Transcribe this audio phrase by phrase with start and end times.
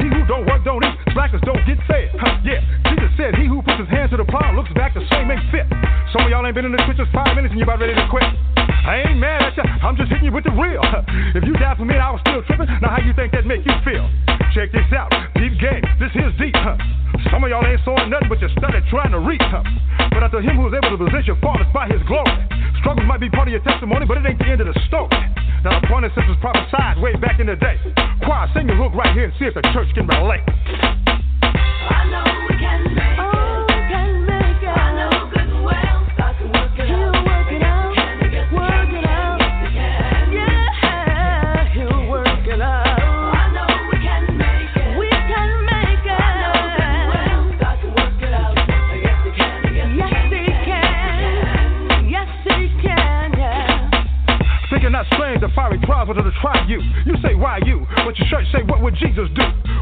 [0.00, 0.96] He who don't work don't eat.
[1.12, 2.10] Slackers don't get fed.
[2.16, 2.64] Huh, yeah.
[2.88, 5.44] Jesus said, He who puts his hand to the plow looks back the same ain't
[5.52, 5.68] fit.
[6.16, 8.06] Some of y'all ain't been in the trenches five minutes and you about ready to
[8.08, 8.24] quit.
[8.56, 9.64] I ain't mad at you.
[9.84, 10.80] I'm just hitting you with the real.
[11.36, 13.62] If you died for me I was still tripping, now how you think that make
[13.62, 14.08] you feel?
[14.56, 15.12] Check this out.
[15.36, 15.84] Deep game.
[16.00, 16.56] This here's deep.
[16.56, 16.74] Huh?
[17.30, 19.42] Some of y'all ain't sawing nothing but you study trying to reach.
[19.42, 19.62] Huh?
[20.10, 22.34] But unto him who's able to position faultless by his glory.
[22.82, 25.14] Struggles might be part of your testimony, but it ain't the end of the story.
[25.62, 27.76] Now, the point is, was prophesied way back in the day.
[28.24, 30.99] Choir, sing your hook right here and see if the church can relate.
[56.18, 56.80] Are to try you.
[57.06, 57.86] You say, why you?
[57.96, 59.59] But your church say, what would Jesus do?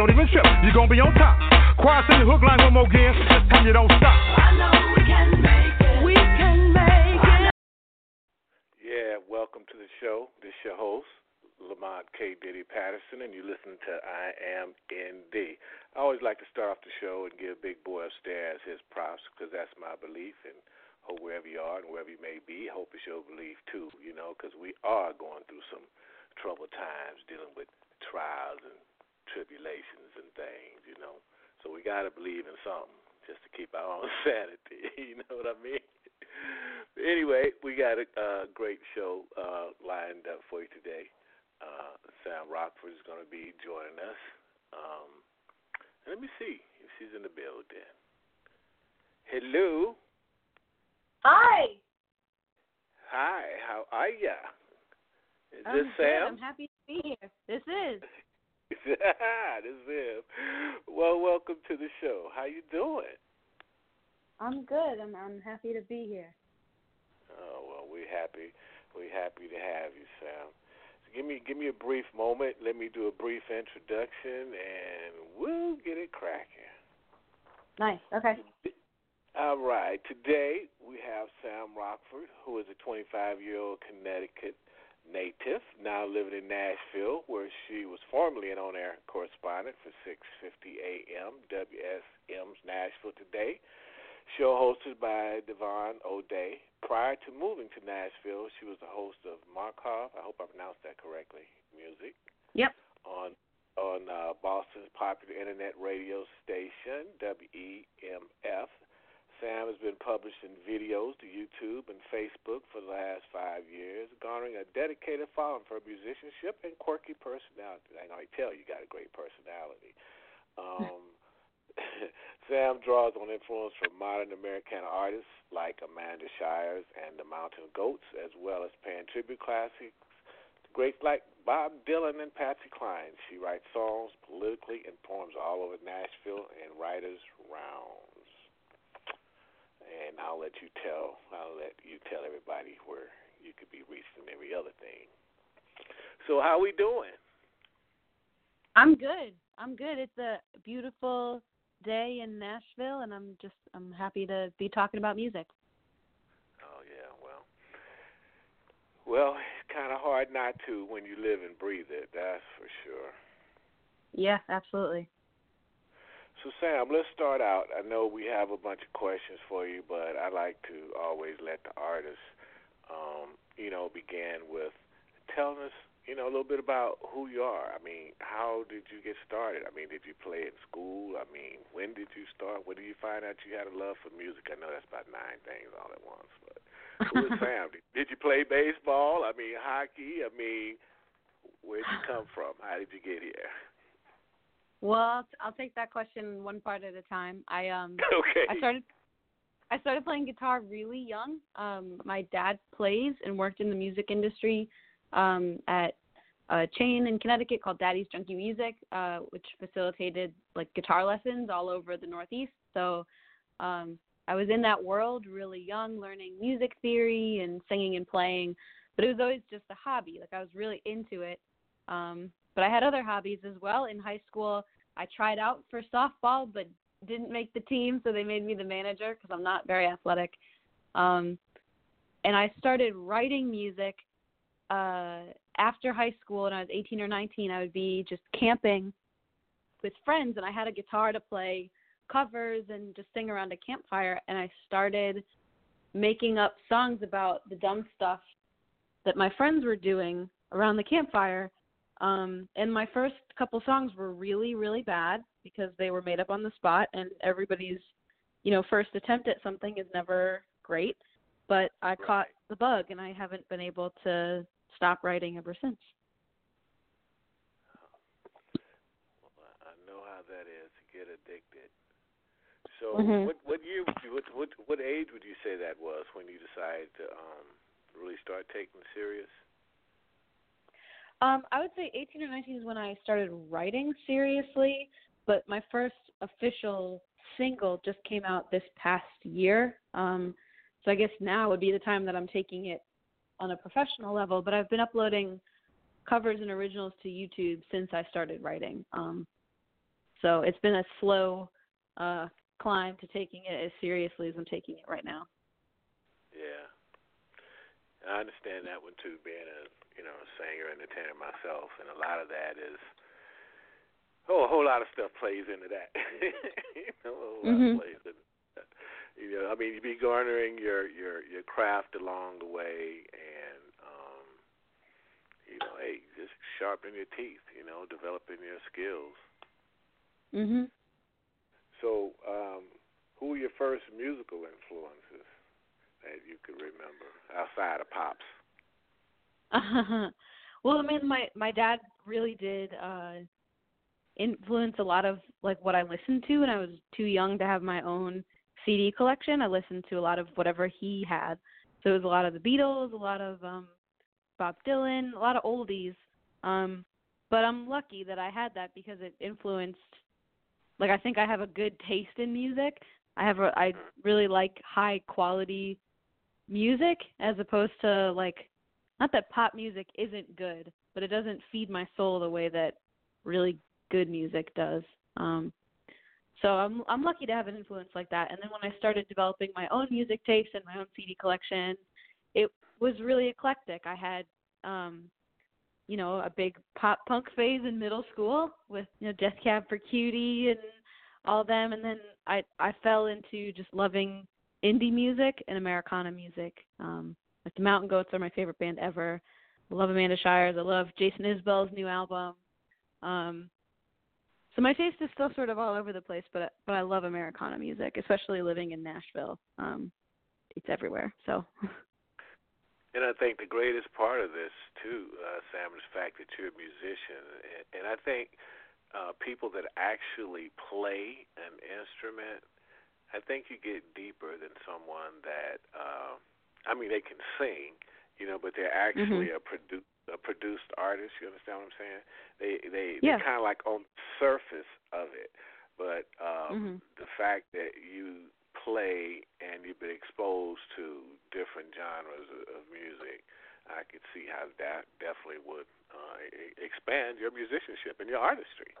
[0.00, 0.48] don't even trip.
[0.64, 1.36] You're gonna be on top.
[1.76, 3.12] Choir, sing the hook line one more again.
[3.20, 4.16] This time you don't stop.
[4.16, 5.96] I know we can make it.
[6.00, 7.52] We can make it.
[8.80, 10.32] Yeah, welcome to the show.
[10.40, 11.12] This your host,
[11.60, 12.32] Lamont K.
[12.40, 15.60] Diddy Patterson, and you listen to I Am Indi.
[15.92, 19.20] I always like to start off the show and give Big Boy upstairs his props
[19.36, 20.56] because that's my belief, and
[21.04, 23.92] hope wherever you are and wherever you may be, I hope it's your belief too,
[24.00, 25.84] you know, because we are going through some
[26.40, 27.68] troubled times dealing with
[28.00, 28.80] trials and
[29.32, 31.22] tribulations and things, you know.
[31.62, 35.38] So we got to believe in something just to keep our own sanity, you know
[35.38, 35.82] what I mean?
[36.98, 41.08] anyway, we got a uh, great show uh, lined up for you today.
[41.60, 44.20] Uh, Sam Rochford is going to be joining us.
[44.72, 45.10] Um,
[46.06, 47.84] and let me see if she's in the building.
[49.28, 49.94] Hello.
[51.20, 51.76] Hi.
[53.12, 53.44] Hi.
[53.68, 54.40] How are ya?
[55.52, 56.08] Is I'm this good.
[56.08, 56.22] Sam?
[56.32, 57.28] I'm happy to be here.
[57.46, 58.00] This is.
[58.70, 60.22] this is him.
[60.86, 62.28] Well, welcome to the show.
[62.34, 63.18] How you doing?
[64.38, 65.02] I'm good.
[65.02, 66.32] I'm I'm happy to be here.
[67.34, 68.54] Oh well, we're happy.
[68.94, 70.48] We're happy to have you, Sam.
[71.04, 72.56] So give me give me a brief moment.
[72.64, 76.70] Let me do a brief introduction, and we'll get it cracking.
[77.78, 78.00] Nice.
[78.14, 78.38] Okay.
[79.34, 80.00] All right.
[80.06, 84.54] Today we have Sam Rochford, who is a 25-year-old Connecticut
[85.08, 91.40] native, now living in Nashville, where she was formerly an on-air correspondent for 6:50 a.m.
[91.48, 93.60] WSM's Nashville Today.
[94.38, 96.62] Show hosted by Devon O'Day.
[96.86, 100.14] Prior to moving to Nashville, she was the host of Markov.
[100.14, 101.50] I hope I pronounced that correctly.
[101.74, 102.14] Music
[102.54, 102.74] Yep.
[103.04, 103.34] on
[103.78, 108.70] on uh, Boston's popular internet radio station WEMF.
[110.10, 115.62] In videos to YouTube and Facebook for the last five years, garnering a dedicated following
[115.70, 117.94] for her musicianship and quirky personality.
[117.94, 119.94] I can already tell you got a great personality.
[120.58, 121.14] Um,
[122.50, 128.10] Sam draws on influence from modern American artists like Amanda Shires and the Mountain Goats,
[128.18, 133.14] as well as paying tribute classics to greats like Bob Dylan and Patsy Cline.
[133.30, 138.19] She writes songs politically and poems all over Nashville and writers' rounds.
[139.90, 141.18] And I'll let you tell.
[141.34, 143.10] I'll let you tell everybody where
[143.42, 145.10] you could be reached and every other thing.
[146.26, 147.16] So how we doing?
[148.76, 149.34] I'm good.
[149.58, 149.98] I'm good.
[149.98, 151.42] It's a beautiful
[151.84, 155.46] day in Nashville, and I'm just I'm happy to be talking about music.
[156.62, 157.44] Oh yeah, well,
[159.06, 162.10] well, it's kind of hard not to when you live and breathe it.
[162.14, 163.10] That's for sure.
[164.12, 165.08] Yeah, absolutely.
[166.40, 167.68] So Sam, let's start out.
[167.76, 171.36] I know we have a bunch of questions for you, but I like to always
[171.36, 172.24] let the artists,
[172.88, 174.72] um, you know, began with
[175.36, 175.76] telling us,
[176.08, 177.68] you know, a little bit about who you are.
[177.68, 179.68] I mean, how did you get started?
[179.68, 181.20] I mean, did you play in school?
[181.20, 182.64] I mean, when did you start?
[182.64, 184.48] When did you find out you had a love for music?
[184.48, 186.56] I know that's about nine things all at once, but
[187.12, 187.68] who is Sam?
[187.68, 189.28] Did, did you play baseball?
[189.28, 190.24] I mean, hockey?
[190.24, 190.80] I mean,
[191.60, 192.56] where'd you come from?
[192.64, 193.52] How did you get here?
[194.80, 197.42] Well, I'll take that question one part at a time.
[197.48, 198.46] I um okay.
[198.48, 198.82] I started
[199.70, 201.38] I started playing guitar really young.
[201.56, 204.68] Um my dad plays and worked in the music industry
[205.12, 205.94] um at
[206.48, 211.68] a chain in Connecticut called Daddy's Junky Music, uh which facilitated like guitar lessons all
[211.68, 212.52] over the Northeast.
[212.74, 213.04] So
[213.60, 213.98] um
[214.28, 218.54] I was in that world really young learning music theory and singing and playing,
[218.96, 220.18] but it was always just a hobby.
[220.20, 221.38] Like I was really into it.
[221.86, 223.84] Um but I had other hobbies as well.
[223.86, 224.64] In high school,
[224.96, 226.68] I tried out for softball, but
[227.06, 230.34] didn't make the team, so they made me the manager because I'm not very athletic.
[230.94, 231.38] Um,
[232.24, 233.94] and I started writing music
[234.68, 235.20] uh,
[235.58, 237.50] after high school, and I was 18 or 19.
[237.50, 238.92] I would be just camping
[239.82, 241.70] with friends, and I had a guitar to play
[242.10, 244.20] covers and just sing around a campfire.
[244.28, 245.22] And I started
[245.94, 248.20] making up songs about the dumb stuff
[249.04, 251.50] that my friends were doing around the campfire
[252.00, 256.30] um, and my first couple songs were really, really bad because they were made up
[256.30, 257.80] on the spot, and everybody's,
[258.44, 260.96] you know, first attempt at something is never great.
[261.48, 265.78] But I caught the bug, and I haven't been able to stop writing ever since.
[269.22, 271.70] Well, I know how that is to get addicted.
[272.80, 273.26] So, Mhm.
[273.26, 276.28] what what year would you what what what age would you say that was when
[276.28, 277.46] you decided to um
[277.94, 279.30] really start taking it serious?
[281.22, 284.88] Um, I would say 18 or 19 is when I started writing seriously,
[285.26, 287.02] but my first official
[287.36, 289.76] single just came out this past year.
[289.94, 290.34] Um,
[290.84, 292.82] so I guess now would be the time that I'm taking it
[293.38, 294.40] on a professional level.
[294.40, 295.40] But I've been uploading
[296.08, 298.84] covers and originals to YouTube since I started writing.
[298.92, 299.26] Um,
[300.22, 301.50] so it's been a slow
[301.96, 302.28] uh,
[302.60, 305.26] climb to taking it as seriously as I'm taking it right now.
[306.32, 306.68] Yeah,
[308.08, 309.16] I understand that one too.
[309.24, 309.68] Being a
[310.00, 312.80] you know a singer, entertainer myself, and a lot of that is
[314.32, 315.92] oh a whole lot of stuff plays into that.
[316.72, 317.76] you know, a whole lot Mhm.
[317.76, 318.24] plays into
[318.56, 318.64] that.
[319.20, 323.60] You know, I mean, you be garnering your your your craft along the way, and
[323.84, 324.24] um,
[325.44, 327.44] you know, hey, just sharpening your teeth.
[327.52, 329.16] You know, developing your skills.
[330.32, 330.70] Mhm.
[331.84, 332.64] So, um,
[333.18, 335.26] who were your first musical influences
[336.04, 338.24] that you could remember outside of pops?
[340.64, 343.12] well, I mean, my my dad really did uh
[344.18, 347.44] influence a lot of like what I listened to, and I was too young to
[347.44, 348.24] have my own
[348.64, 349.42] CD collection.
[349.42, 351.38] I listened to a lot of whatever he had,
[351.82, 353.68] so it was a lot of the Beatles, a lot of um
[354.38, 355.94] Bob Dylan, a lot of oldies.
[356.42, 356.84] Um,
[357.30, 359.78] but I'm lucky that I had that because it influenced.
[360.78, 362.78] Like I think I have a good taste in music.
[363.16, 365.78] I have a, I really like high quality
[366.48, 368.48] music as opposed to like
[369.00, 372.74] not that pop music isn't good, but it doesn't feed my soul the way that
[373.24, 373.56] really
[373.90, 374.82] good music does.
[375.16, 375.52] Um
[376.42, 378.30] so I'm I'm lucky to have an influence like that.
[378.30, 381.74] And then when I started developing my own music taste and my own CD collection,
[382.34, 383.82] it was really eclectic.
[383.86, 384.24] I had
[384.64, 385.10] um
[385.88, 389.64] you know, a big pop punk phase in middle school with, you know, Death Cab
[389.68, 390.58] for Cutie and
[391.24, 394.26] all them and then I I fell into just loving
[394.64, 396.54] indie music and Americana music.
[396.78, 399.20] Um like the Mountain Goats are my favorite band ever.
[399.70, 400.56] I love Amanda Shires.
[400.58, 402.34] I love Jason Isbell's new album.
[403.02, 403.50] Um,
[404.56, 407.04] so my taste is still sort of all over the place, but but I love
[407.04, 409.38] Americana music, especially living in Nashville.
[409.58, 409.90] Um,
[410.56, 411.14] it's everywhere.
[411.26, 411.44] So.
[412.90, 414.50] And I think the greatest part of this
[414.82, 418.34] too, uh, Sam, is the fact that you're a musician, and, and I think
[418.90, 422.42] uh, people that actually play an instrument,
[423.14, 426.18] I think you get deeper than someone that, uh,
[426.66, 427.76] I mean, they can sing,
[428.18, 431.12] you know, but they're actually a produ- a produced artist.
[431.20, 432.02] You understand what I'm saying?
[432.40, 433.16] They they Yeah.
[433.16, 435.30] they're kind of like on the surface of it,
[435.78, 436.76] but um, Mhm.
[436.98, 441.00] the fact that you play and you've been exposed to
[441.30, 443.22] different genres of, of music,
[443.70, 446.18] I could see how that definitely would uh,
[446.58, 448.74] expand your musicianship and your artistry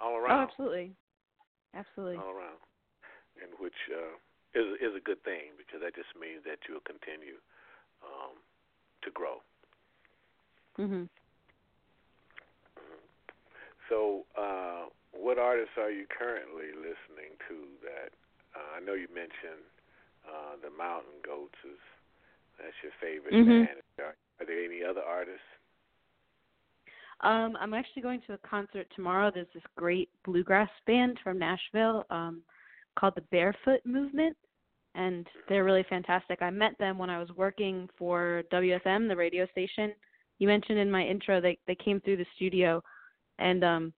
[0.00, 0.38] all around.
[0.40, 0.94] Oh, absolutely.
[1.74, 2.16] Absolutely.
[2.22, 2.62] all around,
[3.42, 4.14] In which uh,
[4.54, 7.38] is is a good thing because that just means that you'll continue
[8.02, 8.38] um,
[9.02, 9.42] to grow.
[10.78, 11.08] Mhm.
[13.88, 17.54] So, uh, what artists are you currently listening to?
[17.82, 18.10] That
[18.56, 19.64] uh, I know you mentioned
[20.24, 21.78] uh, the Mountain Goats is
[22.58, 23.66] That's your favorite Mhm.
[23.66, 23.82] band.
[23.98, 25.46] Are, are there any other artists?
[27.20, 29.30] Um, I'm actually going to a concert tomorrow.
[29.30, 32.42] There's this great bluegrass band from Nashville um,
[32.96, 34.36] called the Barefoot Movement,
[34.94, 36.40] and they're really fantastic.
[36.42, 39.92] I met them when I was working for WSM, the radio station.
[40.38, 42.82] You mentioned in my intro they they came through the studio,
[43.38, 43.92] and um,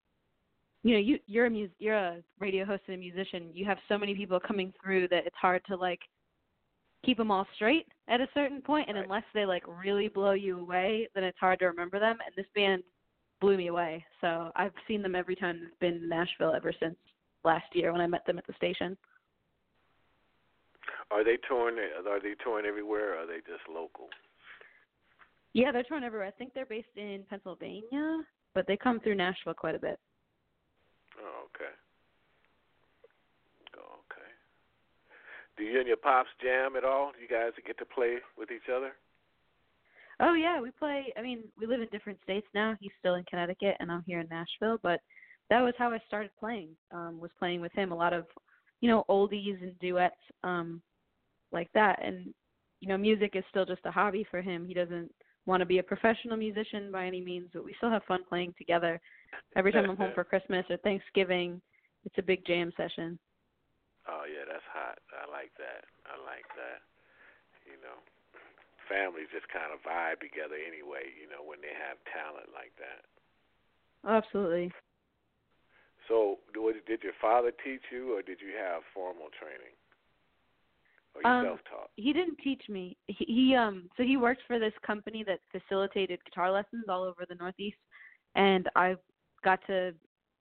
[0.82, 3.50] you know you you're a mus- you're a radio host and a musician.
[3.52, 6.00] You have so many people coming through that it's hard to like
[7.04, 9.04] keep them all straight at a certain point, and Right.
[9.04, 12.18] unless they like really blow you away, then it's hard to remember them.
[12.24, 12.82] And this band
[13.40, 14.04] blew me away.
[14.20, 16.96] So I've seen them every time they've been in Nashville ever since
[17.44, 18.96] last year when I met them at the station.
[21.10, 21.76] Are they touring?
[21.78, 23.14] Are they touring everywhere?
[23.14, 24.08] Or are they just local?
[25.52, 26.26] Yeah, they're touring everywhere.
[26.26, 28.22] I think they're based in Pennsylvania,
[28.54, 29.98] but they come through Nashville quite a bit.
[31.18, 31.70] Oh, okay.
[33.78, 34.28] Oh, okay.
[35.56, 37.12] Do you and your pops jam at all?
[37.20, 38.92] You guys get to play with each other?
[40.18, 41.12] Oh yeah, we play.
[41.16, 42.74] I mean, we live in different states now.
[42.80, 44.78] He's still in Connecticut, and I'm here in Nashville.
[44.82, 45.00] But
[45.50, 46.70] that was how I started playing.
[46.90, 48.24] Um, was playing with him a lot of,
[48.80, 50.80] you know, oldies and duets, um,
[51.52, 52.00] like that.
[52.04, 52.32] And
[52.80, 54.66] you know, music is still just a hobby for him.
[54.66, 55.10] He doesn't
[55.46, 58.54] want to be a professional musician by any means, but we still have fun playing
[58.58, 59.00] together.
[59.56, 61.62] Every time I'm home for Christmas or Thanksgiving,
[62.04, 63.18] it's a big jam session.
[64.06, 64.98] Oh yeah, that's hot.
[65.14, 65.86] I like that.
[66.06, 66.84] I like that.
[67.66, 67.98] You know,
[68.86, 71.10] families just kind of vibe together anyway.
[71.16, 73.02] You know, when they have talent like that.
[74.06, 74.70] Oh, absolutely.
[76.06, 79.74] So, did your father teach you, or did you have formal training,
[81.16, 81.90] or you Um, self-taught?
[81.96, 82.96] he didn't teach me.
[83.06, 87.24] He, he um so he worked for this company that facilitated guitar lessons all over
[87.28, 87.78] the Northeast,
[88.34, 88.96] and I
[89.44, 89.94] got to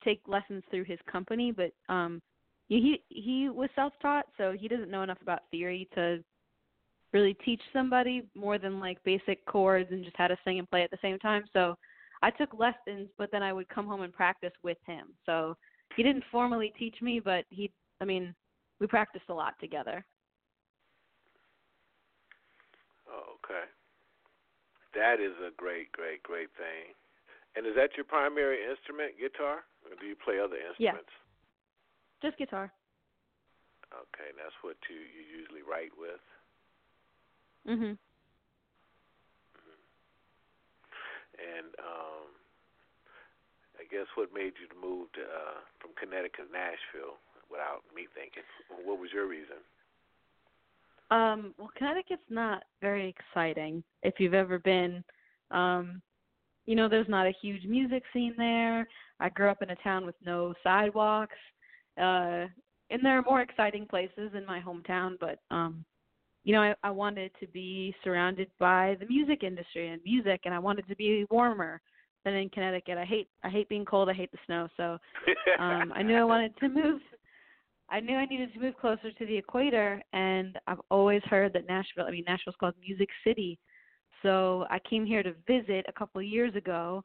[0.04, 1.52] take lessons through his company.
[1.52, 2.22] But um,
[2.68, 6.24] he he was self-taught, so he doesn't know enough about theory to
[7.14, 10.84] really teach somebody more than like basic chords and just how to sing and play
[10.84, 11.44] at the same time.
[11.54, 11.76] So
[12.22, 15.14] I took lessons, but then I would come home and practice with him.
[15.26, 15.56] So
[15.96, 18.36] he didn't formally teach me, but he I mean
[18.82, 20.06] we practiced a lot together.
[23.08, 23.70] Oh, okay.
[24.98, 26.96] That is a great, great, great thing.
[27.56, 30.70] And is that your primary instrument, guitar, or do you play other Yeah.
[30.74, 31.12] instruments?
[32.22, 32.74] Just guitar.
[33.94, 36.20] Okay, and that's what you you usually write with.
[37.68, 37.98] Mhm.
[41.38, 42.28] And um,
[43.80, 47.20] I guess what made you move to uh, from Connecticut to Nashville
[47.52, 48.44] without me thinking?
[48.84, 49.60] What was your reason?
[51.12, 55.04] Um, well, Connecticut's not very exciting if you've ever been.
[55.52, 56.02] Um,
[56.66, 58.88] you know, there's not a huge music scene there.
[59.20, 61.36] I grew up in a town with no sidewalks.
[62.02, 62.46] Uh,
[62.90, 65.84] and there are more exciting places in my hometown, but um
[66.44, 70.54] you know, I, I wanted to be surrounded by the music industry and music and
[70.54, 71.82] I wanted to be warmer
[72.24, 72.98] than in Connecticut.
[72.98, 74.98] I hate I hate being cold, I hate the snow, so
[75.60, 77.02] um I knew I wanted to move
[77.90, 81.68] I knew I needed to move closer to the equator and I've always heard that
[81.68, 83.60] Nashville I mean Nashville's called Music City.
[84.24, 87.04] So I came here to visit a couple of years ago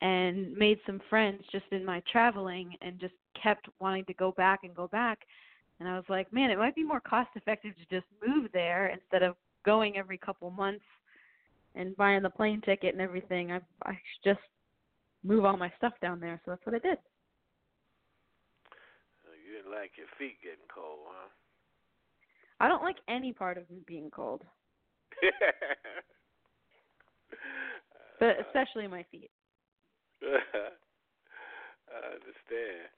[0.00, 4.60] and made some friends just in my traveling and just kept wanting to go back
[4.64, 5.20] and go back
[5.80, 8.88] and I was like, man, it might be more cost effective to just move there
[8.88, 10.84] instead of going every couple months
[11.74, 13.52] and buying the plane ticket and everything.
[13.52, 14.40] I I should just
[15.22, 16.40] move all my stuff down there.
[16.44, 16.98] So that's what I did.
[19.68, 21.28] Didn't like your feet getting cold, huh?
[22.60, 24.42] I don't like any part of me being cold,
[28.20, 29.30] but especially my feet.
[30.22, 30.26] I
[32.06, 32.90] understand.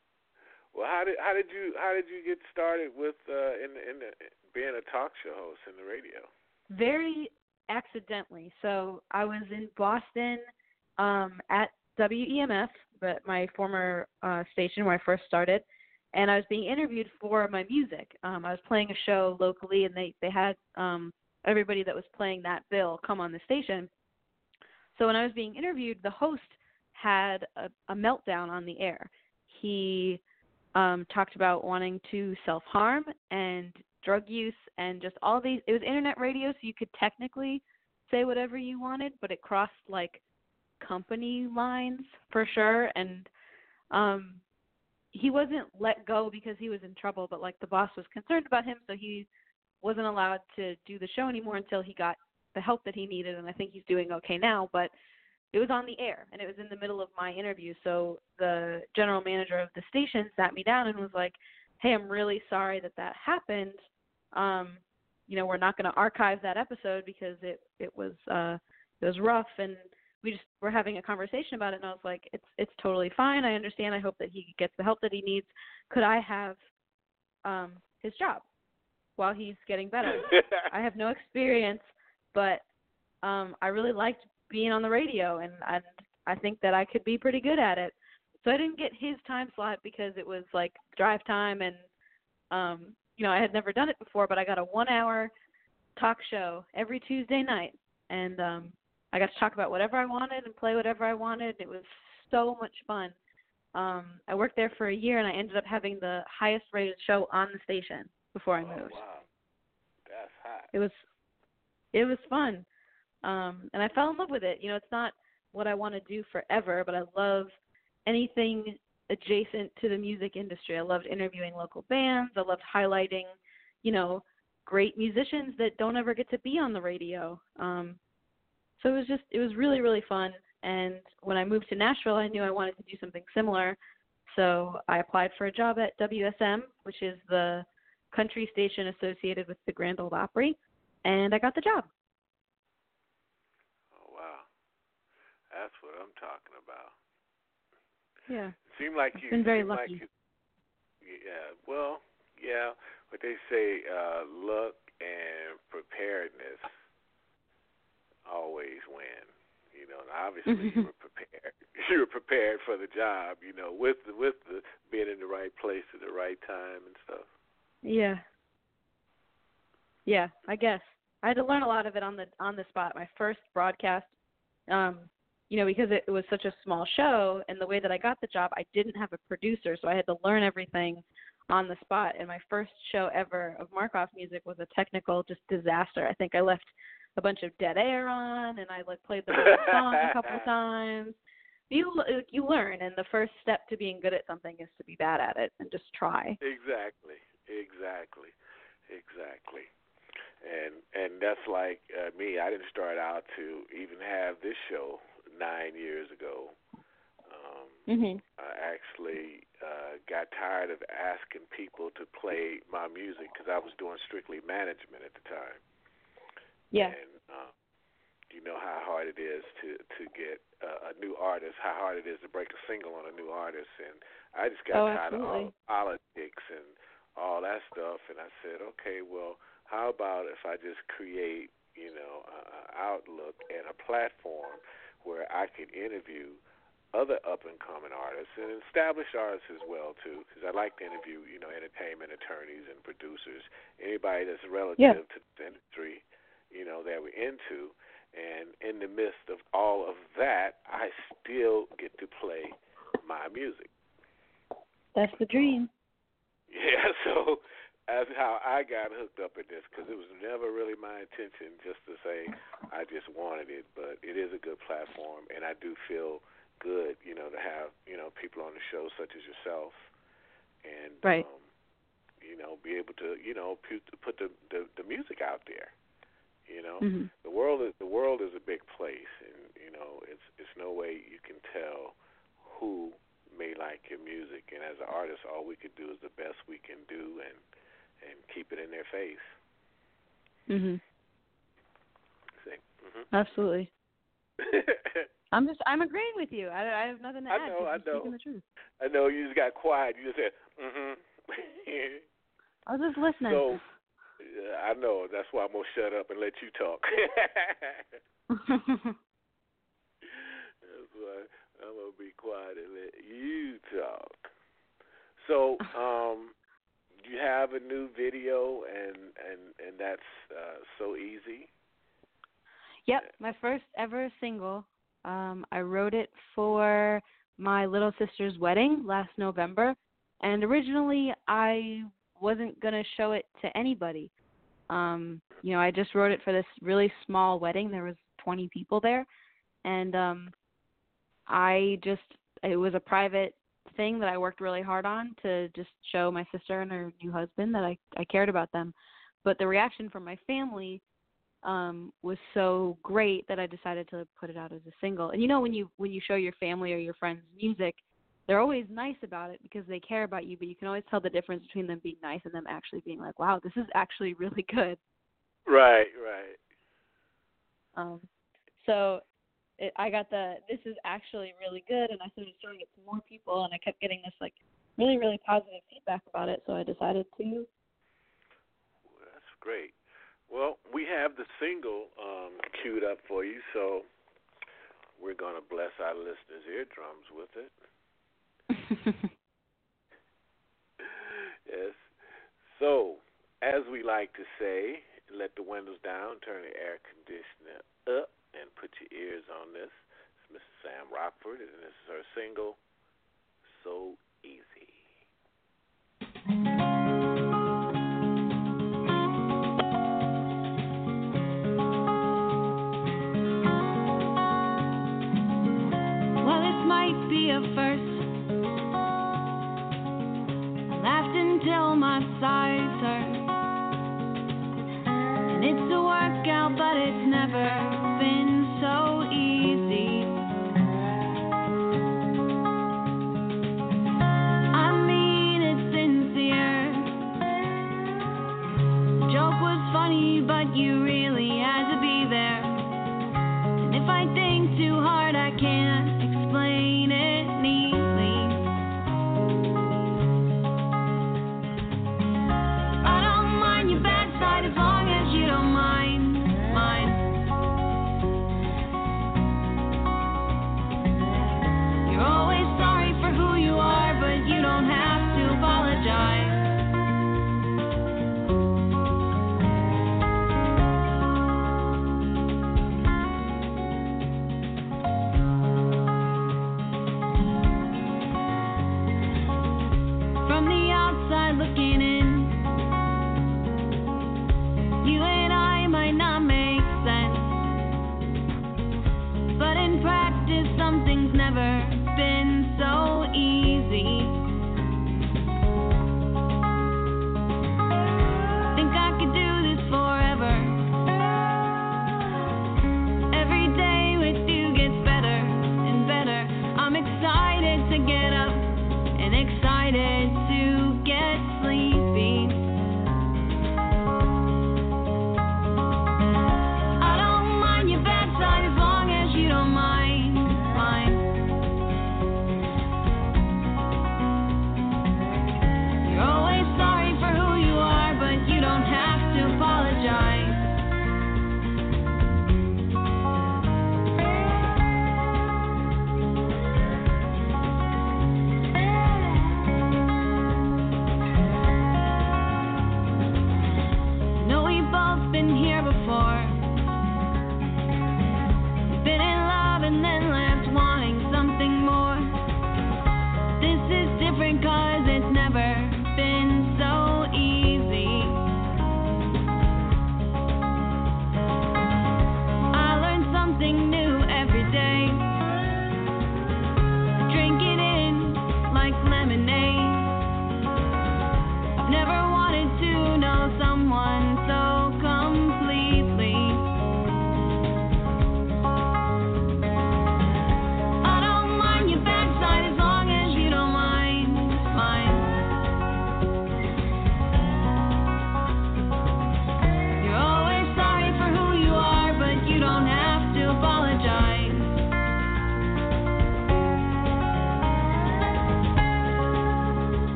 [0.74, 3.98] Well, how did how did you how did you get started with uh, in in
[4.00, 4.10] the,
[4.54, 6.20] being a talk show host in the radio?
[6.70, 7.30] Very
[7.68, 8.50] accidentally.
[8.62, 10.38] So I was in Boston
[10.98, 12.68] um at WEMF,
[13.00, 15.62] but my former uh station where I first started,
[16.14, 18.16] and I was being interviewed for my music.
[18.22, 21.12] Um I was playing a show locally and they they had um
[21.46, 23.88] everybody that was playing that bill come on the station.
[24.98, 26.42] So when I was being interviewed, the host
[26.92, 29.10] had a, a meltdown on the air.
[29.60, 30.20] He
[30.74, 33.72] um talked about wanting to self-harm and
[34.04, 37.62] drug use and just all these it was internet radio so you could technically
[38.10, 40.20] say whatever you wanted but it crossed like
[40.86, 42.00] company lines
[42.30, 43.28] for sure and
[43.90, 44.34] um
[45.12, 48.46] he wasn't let go because he was in trouble but like the boss was concerned
[48.46, 49.26] about him so he
[49.82, 52.16] wasn't allowed to do the show anymore until he got
[52.54, 54.90] the help that he needed and I think he's doing okay now but
[55.52, 58.18] it was on the air and it was in the middle of my interview so
[58.38, 61.34] the general manager of the station sat me down and was like
[61.80, 63.72] hey i'm really sorry that that happened.
[64.34, 64.76] Um
[65.30, 68.58] you know, we're not going to archive that episode because it it was uh
[69.00, 69.76] it was rough and
[70.22, 73.10] we just were having a conversation about it and I was like it's it's totally
[73.16, 73.44] fine.
[73.44, 73.94] I understand.
[73.94, 75.46] I hope that he gets the help that he needs.
[75.90, 76.56] Could I have
[77.44, 78.42] um his job
[79.16, 80.20] while he's getting better?
[80.72, 81.80] I have no experience,
[82.34, 82.60] but
[83.22, 85.82] um I really liked being on the radio and and
[86.26, 87.92] I think that I could be pretty good at it.
[88.44, 91.76] So I didn't get his time slot because it was like drive time and
[92.50, 95.30] um you know, I had never done it before, but I got a 1-hour
[95.98, 97.72] talk show every Tuesday night
[98.08, 98.72] and um
[99.12, 101.56] I got to talk about whatever I wanted and play whatever I wanted.
[101.58, 101.82] It was
[102.30, 103.12] so much fun.
[103.74, 106.96] Um I worked there for a year and I ended up having the highest rated
[107.06, 109.20] show on the station before I Oh, moved wow.
[110.08, 110.64] That's hot.
[110.72, 110.90] it was
[111.92, 112.64] it was fun
[113.24, 115.12] um and i fell in love with it you know it's not
[115.52, 117.46] what i want to do forever but i love
[118.06, 118.76] anything
[119.10, 123.24] adjacent to the music industry i loved interviewing local bands i loved highlighting
[123.82, 124.22] you know
[124.64, 127.94] great musicians that don't ever get to be on the radio um
[128.82, 130.32] so it was just it was really really fun
[130.62, 133.76] and when i moved to nashville i knew i wanted to do something similar
[134.36, 137.64] so i applied for a job at wsm which is the
[138.14, 140.56] country station associated with the grand ole opry
[141.04, 141.84] and i got the job
[143.94, 144.40] Oh wow.
[145.50, 146.92] That's what I'm talking about.
[148.28, 150.00] yeah Seem like I've you been very seem like lucky.
[150.00, 150.08] you,
[151.02, 151.52] yeah.
[151.66, 152.00] Well,
[152.40, 152.72] yeah.
[153.10, 156.60] What they say, uh, luck and preparedness
[158.30, 159.26] always win.
[159.74, 161.54] You know, and obviously you were prepared.
[161.90, 163.38] You were prepared for the job.
[163.42, 164.60] You know, with the, with the
[164.92, 167.26] being in the right place at the right time and stuff.
[167.82, 168.16] Yeah.
[170.04, 170.80] Yeah, I guess.
[171.22, 172.92] I had to learn a lot of it on the on the spot.
[172.94, 174.06] My first broadcast,
[174.70, 174.98] um,
[175.48, 177.98] you know, because it, it was such a small show and the way that I
[177.98, 181.02] got the job, I didn't have a producer, so I had to learn everything
[181.50, 182.14] on the spot.
[182.18, 186.06] And my first show ever of Markov music was a technical just disaster.
[186.06, 186.64] I think I left
[187.20, 190.36] a bunch of dead air on and I like played the wrong song a couple
[190.36, 191.12] of times.
[191.68, 191.92] You
[192.32, 195.20] you learn and the first step to being good at something is to be bad
[195.20, 196.36] at it and just try.
[196.40, 198.32] Exactly, exactly,
[198.88, 199.68] exactly.
[200.40, 202.40] And and that's like uh, me.
[202.40, 204.98] I didn't start out to even have this show
[205.38, 206.56] nine years ago.
[207.28, 208.16] Um, Mhm.
[208.40, 213.76] I actually uh, got tired of asking people to play my music because I was
[213.76, 215.60] doing strictly management at the time.
[216.70, 216.94] Yeah.
[216.94, 217.50] And uh,
[218.30, 221.98] you know how hard it is to to get uh, a new artist, how hard
[221.98, 223.98] it is to break a single on a new artist, and
[224.34, 226.66] I just got Oh, tired of all politics and
[227.18, 229.34] all that stuff, and I said, okay, well,
[229.66, 234.62] how about if I just create, you know, an outlook and a platform
[235.02, 236.38] where I could interview
[236.94, 240.86] other up and coming artists and established artists as well too, because I like to
[240.86, 243.42] interview, you know, entertainment attorneys and producers,
[243.78, 244.78] anybody that's relative
[245.14, 246.02] to the industry,
[246.50, 247.70] you know, that we're into.
[248.10, 250.90] And in the midst of all of that, I
[251.22, 252.50] still get to play
[253.06, 253.70] my music.
[254.94, 255.70] That's the dream.
[256.50, 257.38] Yeah, so
[257.86, 261.54] that's how I got hooked up in this because it was never really my intention
[261.62, 262.26] just to say
[262.74, 266.22] I just wanted it, but it is a good platform, and I do feel
[266.58, 269.74] good, you know, to have you know people on the show such as yourself,
[270.66, 271.26] and Right.
[271.26, 271.42] um,
[272.22, 275.70] you know, be able to you know put, put the, the the music out there.
[276.52, 277.10] You know, Mhm.
[277.22, 280.72] the world is the world is a big place, and you know, it's it's no
[280.72, 281.94] way you can tell
[282.58, 282.92] who
[283.38, 284.50] may like your music.
[284.52, 287.38] And as an artist, all we could do is the best we can do, and
[288.10, 289.22] and keep it in their face.
[290.48, 290.80] Mhm.
[292.44, 292.56] See?
[292.82, 293.70] hmm Absolutely.
[295.32, 296.48] I'm just I'm agreeing with you.
[296.48, 297.48] I, I have nothing to I add.
[297.48, 298.10] know, I know.
[298.10, 298.42] The truth.
[298.82, 299.94] I know you just got quiet.
[299.96, 301.98] You just said, "Mm-hmm."
[302.66, 303.32] I was just listening.
[303.32, 303.60] so
[304.64, 305.06] I know.
[305.10, 306.80] That's why I'm gonna shut up and let you talk.
[310.60, 311.18] That's why
[311.62, 314.30] I'm gonna be quiet and let you talk.
[315.26, 316.30] So, um,
[317.08, 321.48] you have a new video, and and and that's uh, so easy.
[322.86, 324.64] yep, my first ever single.
[325.04, 327.00] Um, I wrote it for
[327.38, 329.74] my little sister's wedding last November,
[330.22, 331.84] and originally I
[332.20, 334.10] wasn't gonna show it to anybody.
[334.70, 337.70] Um, you know, I just wrote it for this really small wedding.
[337.70, 339.04] There was 20 people there,
[339.64, 340.30] and um,
[341.26, 342.02] I just
[342.42, 343.34] it was a private
[343.76, 347.12] thing that I worked really hard on to just show my sister and her new
[347.12, 348.72] husband that I I cared about them.
[349.24, 350.80] But the reaction from my family
[351.42, 355.10] um was so great that I decided to put it out as a single.
[355.10, 357.74] And you know when you when you show your family or your friends music,
[358.30, 361.00] they're always nice about it because they care about you, but you can always tell
[361.00, 364.14] the difference between them being nice and them actually being like, "Wow, this is actually
[364.14, 364.78] really good."
[365.48, 366.38] Right, right.
[367.74, 368.00] Um,
[368.66, 369.00] so
[369.58, 372.86] it, I got the this is actually really good, and I started showing it to
[372.86, 374.34] more people, and I kept getting this like
[374.78, 376.40] really really positive feedback about it.
[376.46, 377.44] So I decided to.
[379.02, 379.74] That's great.
[380.30, 383.82] Well, we have the single um, queued up for you, so
[385.02, 387.50] we're going to bless our listeners' eardrums with it.
[391.46, 391.74] yes.
[392.58, 392.96] So,
[393.42, 394.80] as we like to say,
[395.16, 397.62] let the windows down, turn the air conditioner
[398.00, 399.70] up, and put your ears on this.
[399.70, 400.56] It's Mrs.
[400.62, 402.56] Sam Rochford, and this is her single,
[403.64, 404.40] So Easy.
[416.22, 417.89] Well, this might be a first.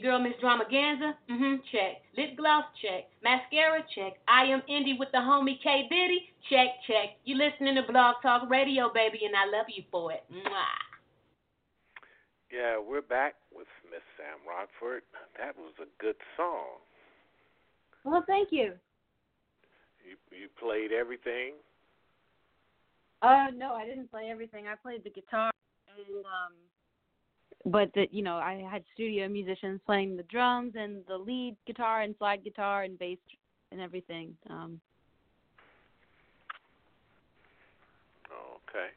[0.00, 2.00] Your girl Miss Dramaganza, mm-hmm, check.
[2.16, 3.04] Lip gloss, check.
[3.22, 4.14] Mascara, check.
[4.28, 7.20] I am Indi with the homie K Diddy, check, check.
[7.24, 10.24] You listening to Blog Talk Radio, baby, and I love you for it.
[10.32, 10.80] Mwah.
[12.50, 15.02] Yeah, we're back with Miss Sam Rochford.
[15.38, 16.80] That was a good song.
[18.04, 18.72] Well, thank you.
[20.00, 21.54] You you played everything.
[23.20, 24.64] Uh, no, I didn't play everything.
[24.66, 25.50] I played the guitar
[25.94, 26.56] and um,
[27.64, 32.02] but that you know I had studio musicians playing the drums and the lead guitar
[32.02, 33.18] and slide guitar and bass
[33.72, 34.36] and everything.
[34.48, 34.80] Um,
[38.70, 38.88] Okay.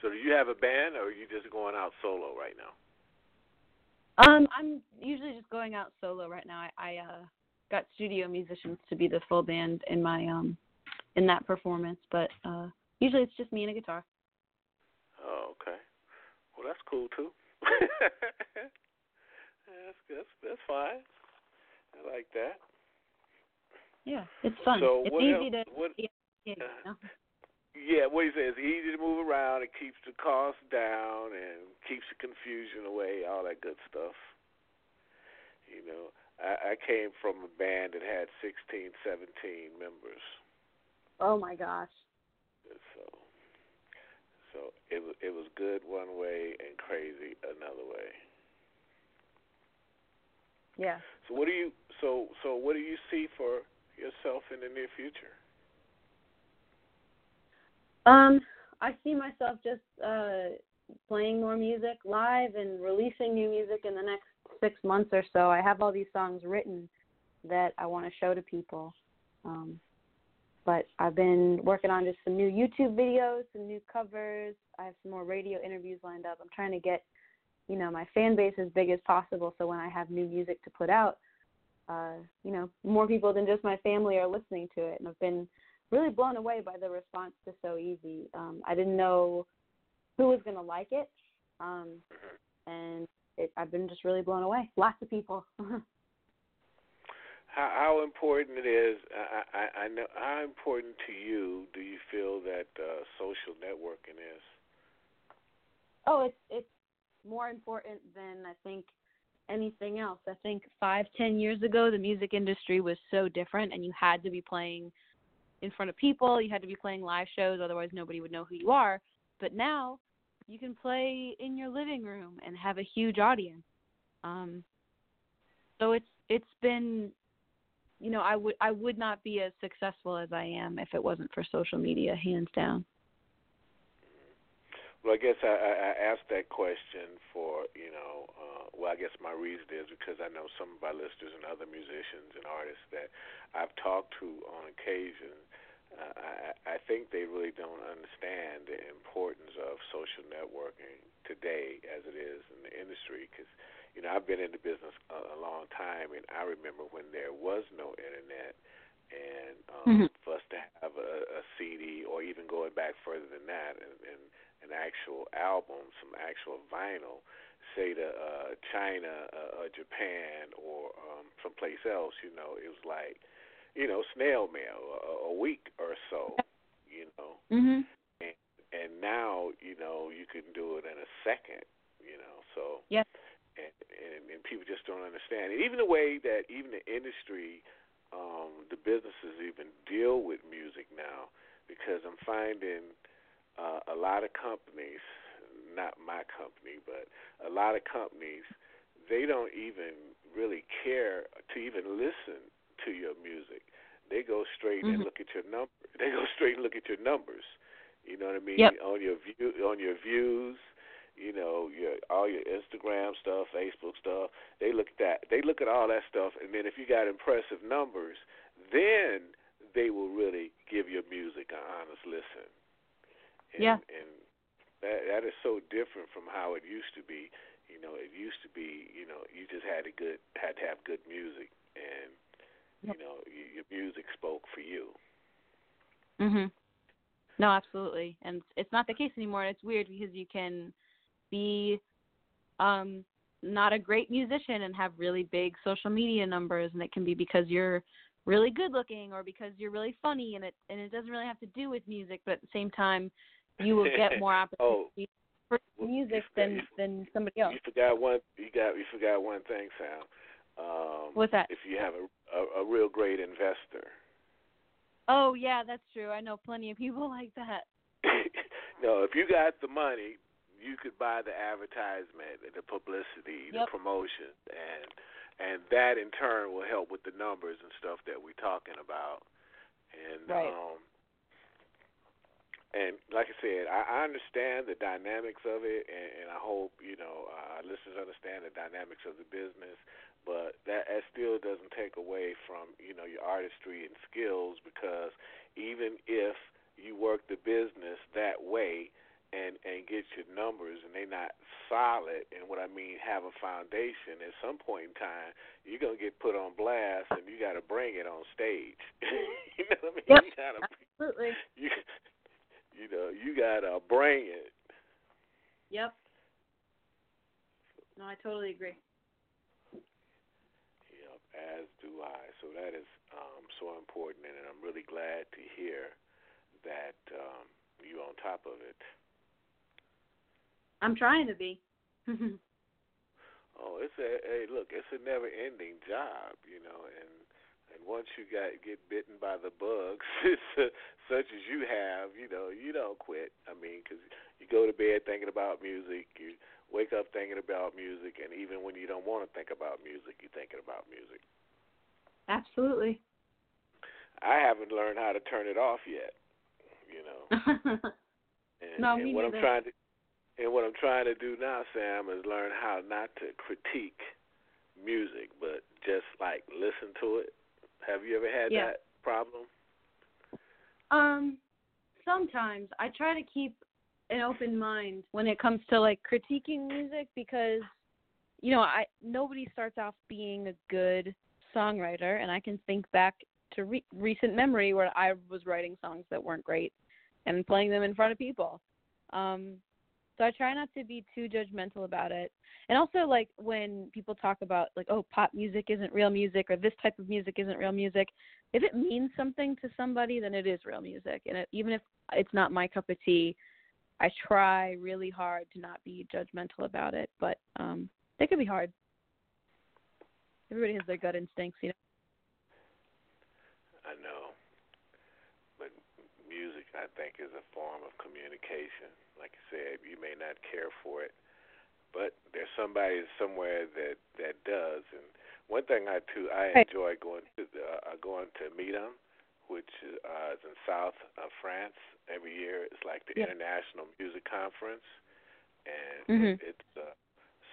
[0.00, 2.72] So do you have a band, or are you just going out solo right now?
[4.18, 6.58] um, I'm usually just going out solo right now.
[6.58, 7.24] I, I uh,
[7.70, 10.56] got studio musicians to be the full band in my um
[11.16, 12.66] in that performance, but uh,
[13.00, 14.04] usually it's just me and a guitar.
[15.26, 15.78] Oh, okay.
[16.56, 17.30] Well, that's cool too.
[19.66, 21.02] That's that's that's fine.
[21.94, 22.58] I like that.
[24.04, 24.78] Yeah, it's fun.
[24.80, 26.06] So it's what easy else- to what- yeah,
[26.44, 26.94] yeah, you?
[27.76, 29.62] Yeah, what you say it's easy to move around.
[29.62, 33.24] It keeps the cost down and keeps the confusion away.
[33.28, 34.14] All that good stuff.
[35.68, 36.08] You know,
[36.40, 40.22] I, I came from a band that had 16, 17 members.
[41.20, 41.92] Oh my gosh.
[44.56, 48.08] So, it was it was good one way and crazy another way.
[50.78, 50.98] Yeah.
[51.28, 53.60] So what do you so so what do you see for
[53.96, 55.36] yourself in the near future?
[58.06, 58.40] Um,
[58.80, 60.56] I see myself just uh
[61.08, 64.28] playing more music live and releasing new music in the next
[64.60, 65.50] six months or so.
[65.50, 66.88] I have all these songs written
[67.48, 68.94] that I want to show to people.
[69.44, 69.80] Um,
[70.66, 74.56] but I've been working on just some new YouTube videos, some new covers.
[74.78, 76.38] I have some more radio interviews lined up.
[76.42, 77.04] I'm trying to get,
[77.68, 80.62] you know, my fan base as big as possible so when I have new music
[80.64, 81.18] to put out,
[81.88, 84.96] uh, you know, more people than just my family are listening to it.
[84.98, 85.46] And I've been
[85.92, 88.28] really blown away by the response to So Easy.
[88.34, 89.46] Um, I didn't know
[90.18, 91.08] who was going to like it.
[91.60, 91.90] Um,
[92.66, 93.06] and
[93.38, 94.68] it, I've been just really blown away.
[94.76, 95.46] Lots of people.
[97.56, 99.00] How, how important it is?
[99.16, 104.20] I, I, I know how important to you do you feel that uh, social networking
[104.20, 104.42] is?
[106.06, 106.66] oh, it's it's
[107.28, 108.84] more important than I think
[109.50, 110.18] anything else.
[110.28, 114.22] I think five, ten years ago, the music industry was so different, and you had
[114.22, 114.90] to be playing
[115.62, 116.40] in front of people.
[116.40, 119.00] You had to be playing live shows, otherwise nobody would know who you are.
[119.40, 119.98] But now,
[120.46, 123.64] you can play in your living room and have a huge audience.
[124.24, 124.62] Um,
[125.78, 127.10] so it's it's been,
[128.00, 131.02] you know, I would I would not be as successful as I am if it
[131.02, 132.84] wasn't for social media, hands down.
[135.04, 139.14] Well, I guess I, I asked that question for you know, uh, well, I guess
[139.22, 142.84] my reason is because I know some of my listeners and other musicians and artists
[142.92, 143.08] that
[143.54, 145.38] I've talked to on occasion.
[145.94, 152.02] Uh, I, I think they really don't understand the importance of social networking today, as
[152.04, 153.30] it is in the industry.
[153.30, 153.48] Because
[153.96, 157.08] you know, I've been in the business a, a long time, and I remember when
[157.16, 158.52] there was no internet,
[159.08, 160.08] and um, Mhm.
[160.20, 163.96] for us to have a, a CD, or even going back further than that, and,
[164.04, 164.20] and
[164.68, 167.24] an actual album, some actual vinyl,
[167.74, 172.84] say to uh, China uh, or Japan or um, someplace else, you know, it was
[172.84, 173.20] like,
[173.74, 176.36] you know, snail mail, a, a week or so,
[176.88, 177.36] you know.
[177.52, 177.84] Mhm.
[178.20, 178.36] And,
[178.72, 181.64] and now, you know, you can do it in a second,
[182.00, 182.40] you know.
[182.54, 183.04] So Yes.
[183.56, 185.52] And, and and people just don't understand.
[185.52, 187.62] And even the way that even the industry,
[188.12, 191.32] um, the businesses even deal with music now,
[191.66, 192.92] because I'm finding
[193.58, 195.02] uh, a lot of companies,
[195.74, 197.08] not my company, but
[197.44, 198.44] a lot of companies,
[199.08, 202.40] they don't even really care to even listen
[202.84, 203.62] to your music.
[204.10, 205.04] They go straight and Mhm.
[205.04, 205.72] look at your number.
[205.98, 207.44] They go straight and look at your numbers.
[208.04, 208.58] You know what I mean?
[208.60, 208.74] Yep.
[208.84, 210.58] On your view, on your views,
[211.16, 214.30] you know, your all your Instagram stuff, Facebook stuff.
[214.60, 215.18] They look at that.
[215.32, 218.16] They look at all that stuff, and then if you got impressive numbers,
[218.72, 219.32] then
[219.74, 222.48] they will really give your music an honest listen.
[223.56, 223.80] And, Yeah.
[223.88, 224.08] And
[224.84, 227.32] that that is so different from how it used to be.
[227.66, 230.64] You know, it used to be, you know, you just had a good had to
[230.68, 232.12] have good music, and
[232.84, 234.92] you know, you, your music spoke for you.
[236.20, 236.50] Mhm.
[237.38, 238.16] No, absolutely.
[238.22, 239.44] And it's not the case anymore.
[239.44, 240.72] And it's weird because you can
[241.30, 241.80] be
[242.58, 243.04] um
[243.42, 247.14] not a great musician and have really big social media numbers and it can be
[247.14, 247.82] because you're
[248.24, 251.38] really good looking or because you're really funny and it and it doesn't really have
[251.40, 253.10] to do with music, but at the same time
[253.60, 255.08] you will get more Oh, opportunities
[255.48, 257.54] for well, music than than somebody else.
[257.54, 258.18] You forgot one.
[258.36, 258.76] You got.
[258.76, 260.02] You forgot one thing, Sam.
[260.58, 261.46] Um, What's that?
[261.50, 263.86] If you have a, a a real great investor.
[265.08, 266.10] Oh yeah, that's true.
[266.10, 267.62] I know plenty of people like that.
[268.82, 270.16] no, if you got the money,
[270.60, 274.88] you could buy the advertisement, the publicity, the promotion, and
[275.36, 279.20] and that in turn will help with the numbers and stuff that we're talking about.
[279.92, 280.52] And Right.
[280.52, 280.80] um
[282.76, 286.76] and like I said, I, I understand the dynamics of it, and, and I hope
[286.82, 289.78] you know uh, listeners understand the dynamics of the business.
[290.26, 295.14] But that, that still doesn't take away from you know your artistry and skills because
[295.56, 296.36] even if
[296.76, 298.92] you work the business that way
[299.34, 301.34] and and get your numbers and they're not
[301.66, 305.34] solid and what I mean have a foundation at some point in time
[305.66, 308.78] you're gonna get put on blast and you gotta bring it on stage.
[309.58, 310.06] you know what I mean?
[310.06, 310.22] Yep.
[310.22, 311.32] You gotta Absolutely.
[311.62, 311.70] you
[312.76, 314.54] you know, you gotta bring it.
[315.74, 315.90] Yep.
[317.98, 318.76] No, I totally agree.
[319.74, 322.22] Yep, as do I.
[322.38, 325.98] So that is um so important and I'm really glad to hear
[326.62, 327.50] that um
[327.82, 328.78] you on top of it.
[330.82, 331.60] I'm trying to be.
[333.56, 337.08] Oh, it's a hey, look, it's a never-ending job, you know, and
[337.72, 340.04] and once you got get bitten by the bugs,
[340.60, 340.68] uh,
[341.08, 343.32] such as you have, you know, you don't quit.
[343.48, 343.96] I mean, because
[344.38, 346.36] you go to bed thinking about music, you
[346.68, 350.20] wake up thinking about music, and even when you don't want to think about music,
[350.20, 351.24] you're thinking about music.
[352.28, 353.00] Absolutely.
[354.20, 356.12] I haven't learned how to turn it off yet,
[356.92, 357.24] you know.
[358.56, 359.44] And, No, and me what I'm neither.
[359.44, 359.72] trying to
[360.38, 364.00] and what I'm trying to do now, Sam, is learn how not to critique
[364.82, 367.34] music, but just like listen to it.
[367.86, 368.66] Have you ever had Yeah.
[368.66, 369.46] that problem?
[370.90, 371.38] Um,
[372.04, 373.54] sometimes I try to keep
[374.10, 377.62] an open mind when it comes to like critiquing music because
[378.42, 381.14] you know, I nobody starts off being a good
[381.54, 383.14] songwriter and I can think back
[383.52, 386.72] to re- recent memory where I was writing songs that weren't great
[387.24, 388.60] and playing them in front of people.
[389.12, 389.56] Um
[390.16, 392.32] so I try not to be too judgmental about it.
[392.68, 396.56] And also like when people talk about like oh pop music isn't real music or
[396.56, 398.08] this type of music isn't real music,
[398.52, 401.22] if it means something to somebody, then it is real music.
[401.26, 403.36] And it, even if it's not my cup of tea,
[404.00, 407.10] I try really hard to not be judgmental about it.
[407.20, 408.72] But um, it can be hard.
[410.50, 411.74] Everybody has their gut instincts, you know.
[413.84, 414.25] I know.
[416.36, 418.92] Music, I think, is a form of communication.
[419.16, 421.16] Like I said, you may not care for it,
[421.96, 424.84] but there's somebody somewhere that that does.
[424.92, 425.08] And
[425.48, 428.92] one thing I too I enjoy going to the, uh, going to MIDEM,
[429.48, 429.72] which
[430.04, 431.80] uh, is in South of France
[432.12, 432.68] every year.
[432.68, 433.32] It's like the Yeah.
[433.32, 434.84] International Music Conference,
[435.64, 436.36] and Mhm.
[436.36, 436.92] it, it's uh,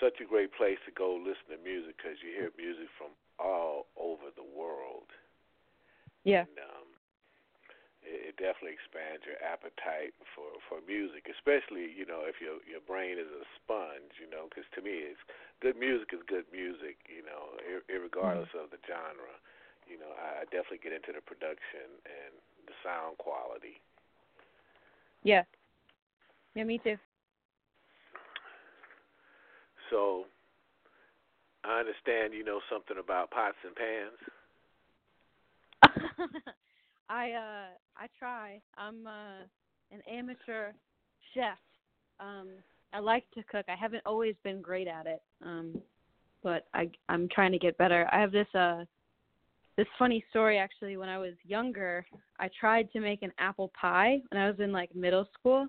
[0.03, 3.87] such a great place to go listen to music because you hear music from all
[3.95, 5.07] over the world.
[6.23, 6.45] Yeah.
[6.47, 6.82] And, um,
[8.13, 12.85] it, it definitely expands your appetite for for music, especially you know if your your
[12.85, 14.21] brain is a sponge.
[14.21, 15.23] You know, because to me, it's
[15.65, 17.01] good music is good music.
[17.09, 18.61] You know, ir- irregardless mm.
[18.61, 19.33] of the genre.
[19.89, 22.37] You know, I, I definitely get into the production and
[22.69, 23.81] the sound quality.
[25.25, 25.43] Yeah.
[26.53, 27.01] Yeah, me too.
[29.89, 30.29] So
[31.65, 34.19] I understand you know something about pots and pans.
[37.09, 38.61] I uh I try.
[38.77, 39.43] I'm uh
[39.91, 40.71] an amateur
[41.33, 41.57] chef.
[42.19, 42.49] Um
[42.93, 43.65] I like to cook.
[43.67, 45.21] I haven't always been great at it.
[45.43, 45.81] Um
[46.43, 48.07] but I I'm trying to get better.
[48.11, 48.85] I have this uh
[49.75, 52.05] this funny story actually when I was younger.
[52.39, 55.67] I tried to make an apple pie when I was in like middle school.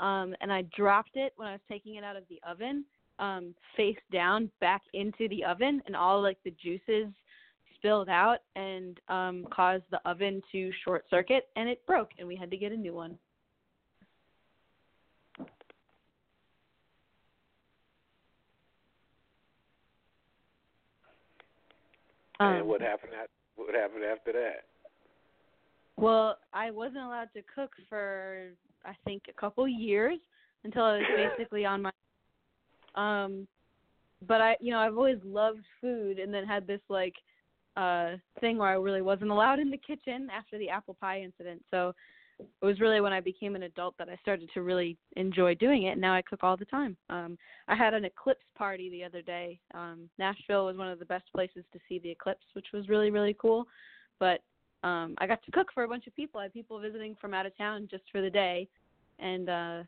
[0.00, 2.84] Um and I dropped it when I was taking it out of the oven
[3.18, 7.12] um face down back into the oven and all like the juices
[7.86, 12.34] spilled out and um caused the oven to short circuit and it broke and we
[12.34, 13.16] had to get a new one.
[22.40, 23.12] and Um, what happened?
[23.20, 24.64] At, what happened after that?
[25.96, 28.48] Well, I wasn't allowed to cook for
[28.84, 30.18] I think a couple years
[30.64, 31.06] until I was
[31.38, 31.90] basically on my
[32.96, 33.46] um
[34.26, 37.14] but I you know, I've always loved food and then had this like
[37.76, 41.62] uh thing where I really wasn't allowed in the kitchen after the apple pie incident.
[41.70, 41.94] So
[42.38, 45.84] it was really when I became an adult that I started to really enjoy doing
[45.84, 46.96] it and now I cook all the time.
[47.10, 47.36] Um
[47.68, 49.60] I had an eclipse party the other day.
[49.74, 53.10] Um Nashville was one of the best places to see the eclipse, which was really
[53.10, 53.66] really cool.
[54.18, 54.40] But
[54.82, 56.40] um I got to cook for a bunch of people.
[56.40, 58.68] I had people visiting from out of town just for the day
[59.18, 59.82] and uh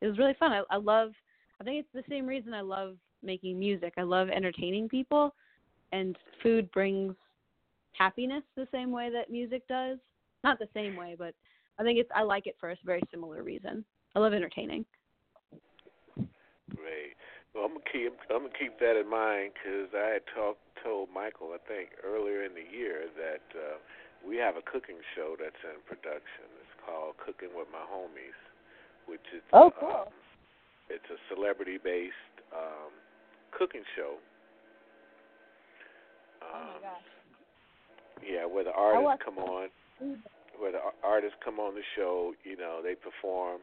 [0.00, 0.52] it was really fun.
[0.52, 1.10] I I love
[1.60, 3.94] I think it's the same reason I love making music.
[3.96, 5.34] I love entertaining people
[5.92, 7.14] and food brings
[7.92, 9.98] happiness the same way that music does.
[10.44, 11.34] Not the same way, but
[11.78, 13.84] I think it's I like it for a very similar reason.
[14.14, 14.84] I love entertaining.
[16.74, 17.16] Great.
[17.54, 21.08] Well, I'm gonna keep I'm gonna keep that in mind because I had talked told
[21.10, 23.82] Michael I think earlier in the year that uh,
[24.22, 26.46] we have a cooking show that's in production.
[26.62, 28.38] It's called Cooking with My Homies,
[29.06, 30.12] which is Oh, uh, cool.
[30.90, 32.94] it's a celebrity-based um,
[33.50, 34.22] cooking show.
[36.42, 37.08] Um, Oh my gosh.
[38.22, 39.68] Yeah, where the artists come on,
[40.58, 42.34] where the artists come on the show.
[42.44, 43.60] You know, they perform,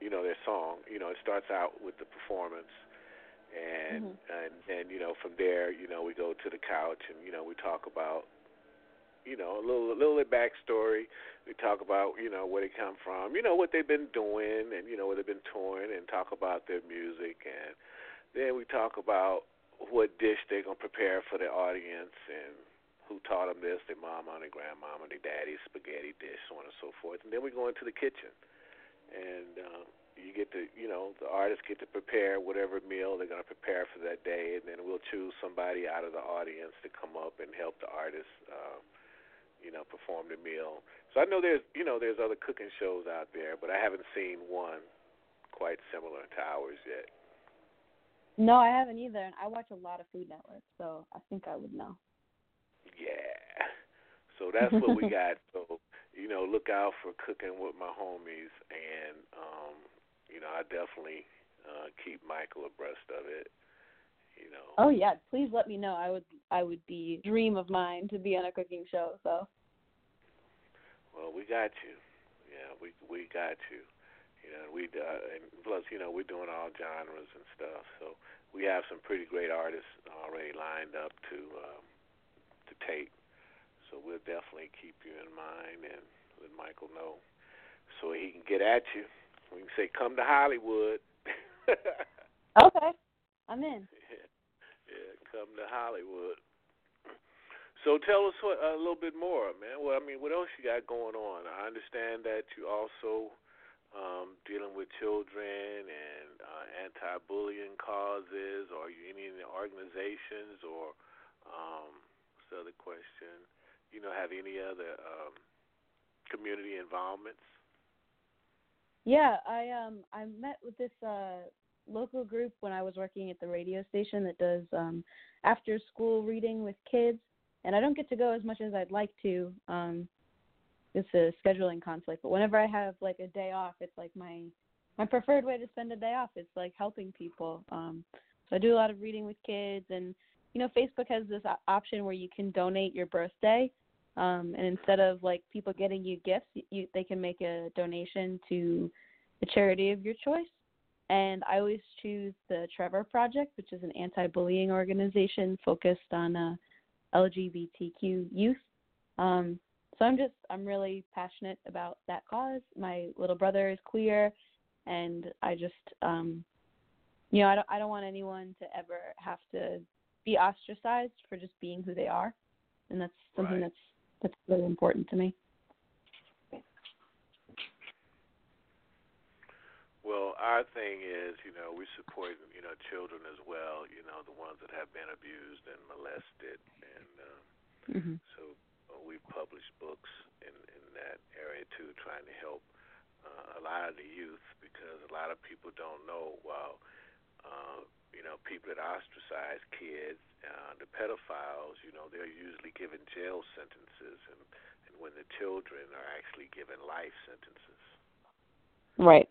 [0.00, 0.78] you know, their song.
[0.90, 2.70] You know, it starts out with the performance,
[3.54, 4.18] and Mhm.
[4.28, 7.30] and and you know, from there, you know, we go to the couch, and you
[7.30, 8.26] know, we talk about,
[9.24, 11.06] you know, a little a little bit backstory.
[11.46, 14.72] We talk about, you know, where they come from, you know, what they've been doing,
[14.74, 17.76] and you know, where they've been touring, and talk about their music, and
[18.34, 19.44] then we talk about
[19.78, 22.54] what dish they're gonna prepare for the audience, and
[23.04, 26.76] who taught them this, their mama, their grandmama, their daddy, spaghetti dish, so on and
[26.80, 27.20] so forth.
[27.20, 28.32] And then we go into the kitchen,
[29.12, 29.84] and um,
[30.16, 33.84] you get to, you know, the artists get to prepare whatever meal they're to prepare
[33.90, 37.36] for that day, and then we'll choose somebody out of the audience to come up
[37.42, 38.80] and help the artist, uh,
[39.60, 40.80] you know, perform the meal.
[41.12, 44.06] So I know there's, you know, there's other cooking shows out there, but I haven't
[44.14, 44.80] seen one
[45.52, 47.10] quite similar to ours yet.
[48.36, 49.18] No, I haven't either.
[49.18, 51.96] And I watch a lot of Food Network, so I think I would know.
[52.98, 53.66] Yeah.
[54.38, 55.38] So that's what we got.
[55.52, 55.78] So,
[56.12, 59.78] you know, look out for cooking with my homies and um,
[60.28, 61.26] you know, I definitely
[61.62, 63.48] uh keep Michael abreast of it.
[64.34, 64.74] You know.
[64.78, 65.94] Oh yeah, please let me know.
[65.94, 69.12] I would I would be dream of mine to be on a cooking show.
[69.22, 69.46] So
[71.14, 71.94] Well, we got you.
[72.50, 73.86] Yeah, we we got you.
[74.54, 77.82] Know, we uh, and plus, you know, we're doing all genres and stuff.
[77.98, 78.14] So
[78.54, 81.84] we have some pretty great artists already lined up to um,
[82.70, 83.10] to tape.
[83.90, 86.02] So we'll definitely keep you in mind and
[86.38, 87.18] let Michael know
[88.00, 89.06] so he can get at you.
[89.50, 91.02] We can say, "Come to Hollywood."
[92.62, 92.90] okay,
[93.48, 93.86] I'm in.
[94.86, 96.38] yeah, come to Hollywood.
[97.84, 99.76] So tell us what, a little bit more, man.
[99.76, 101.44] Well, I mean, what else you got going on?
[101.44, 103.28] I understand that you also
[103.94, 108.68] um, dealing with children and uh, anti-bullying causes.
[108.74, 110.92] Or any organizations or
[111.46, 111.94] um,
[112.34, 113.46] what's the other question?
[113.94, 115.38] You know, have any other um,
[116.30, 117.42] community involvements?
[119.04, 121.44] Yeah, I um I met with this uh
[121.86, 125.04] local group when I was working at the radio station that does um
[125.44, 127.18] after school reading with kids
[127.64, 129.52] and I don't get to go as much as I'd like to.
[129.68, 130.08] Um
[130.94, 134.42] it's a scheduling conflict, but whenever I have like a day off, it's like my
[134.96, 136.30] my preferred way to spend a day off.
[136.36, 137.64] It's like helping people.
[137.70, 138.04] Um
[138.48, 140.14] so I do a lot of reading with kids and
[140.52, 143.70] you know Facebook has this option where you can donate your birthday
[144.16, 148.38] um, and instead of like people getting you gifts, you, they can make a donation
[148.48, 148.90] to
[149.40, 150.46] the charity of your choice.
[151.10, 156.54] And I always choose the Trevor Project, which is an anti-bullying organization focused on uh,
[157.14, 158.56] LGBTQ youth.
[159.18, 159.58] Um,
[159.98, 162.60] so I'm just I'm really passionate about that cause.
[162.78, 164.32] My little brother is queer,
[164.86, 166.44] and I just um,
[167.30, 169.80] you know I don't I don't want anyone to ever have to
[170.24, 172.34] be ostracized for just being who they are,
[172.90, 173.62] and that's something Right.
[173.62, 173.82] that's
[174.22, 175.34] that's really important to me.
[180.04, 184.20] Well, our thing is, you know, we support, you know, children as well, you know,
[184.28, 186.60] the ones that have been abused and molested.
[186.84, 187.38] And uh,
[187.96, 188.52] hmm so
[189.04, 192.64] we've published books in, in that area, too, trying to help
[193.24, 196.80] uh, a lot of the youth because a lot of people don't know, well,
[197.44, 197.84] uh,
[198.16, 203.42] you know, people that ostracize kids, uh, the pedophiles, you know, they're usually given jail
[203.58, 204.40] sentences, and,
[204.88, 207.82] and when the children are actually given life sentences.
[208.96, 209.28] Right.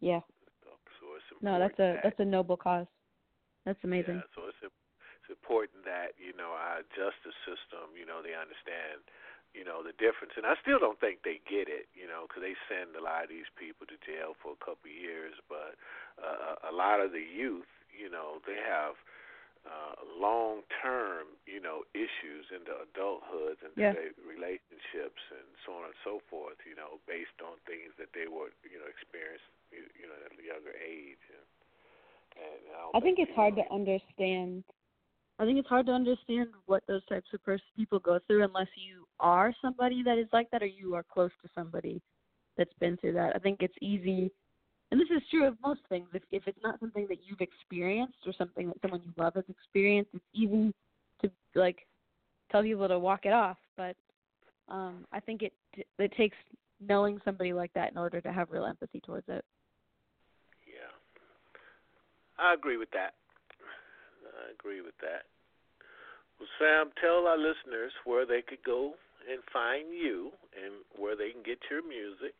[0.00, 0.20] Yeah.
[0.64, 2.90] So, so it's important No, that's a that, that's a noble cause.
[3.64, 4.18] That's amazing.
[4.18, 4.79] Yeah, so it's it's
[5.30, 9.00] important that you know our justice system, you know, they understand,
[9.54, 10.34] you know, the difference.
[10.38, 13.26] And I still don't think they get it, you know, because they send a lot
[13.26, 15.34] of these people to jail for a couple of years.
[15.50, 15.74] But
[16.18, 18.94] uh, a lot of the youth, you know, they have
[19.66, 23.92] uh, long-term, you know, issues into adulthood and Yeah.
[23.92, 26.56] their relationships and so on and so forth.
[26.64, 30.32] You know, based on things that they were, you know, experienced, you you know, at
[30.32, 31.24] a younger age.
[31.28, 31.46] And,
[32.40, 34.64] and I, I think it's people hard to understand.
[35.40, 38.66] I think it's hard to understand what those types of pers- people go through unless
[38.76, 42.02] you are somebody that is like that or you are close to somebody
[42.58, 43.34] that's been through that.
[43.34, 44.30] I think it's easy,
[44.90, 46.08] and this is true of most things.
[46.12, 49.44] If if it's not something that you've experienced or something that someone you love has
[49.48, 50.74] experienced, it's easy
[51.22, 51.86] to like
[52.52, 53.56] tell people to walk it off.
[53.78, 53.96] But
[54.68, 55.54] um, I think it
[55.98, 56.36] it takes
[56.86, 59.44] knowing somebody like that in order to have real empathy towards it.
[60.66, 60.92] Yeah.
[62.38, 63.14] I agree with that.
[64.40, 65.28] I agree with that.
[66.38, 68.94] Well, Sam, tell our listeners where they could go
[69.30, 72.34] and find you and where they can get your music.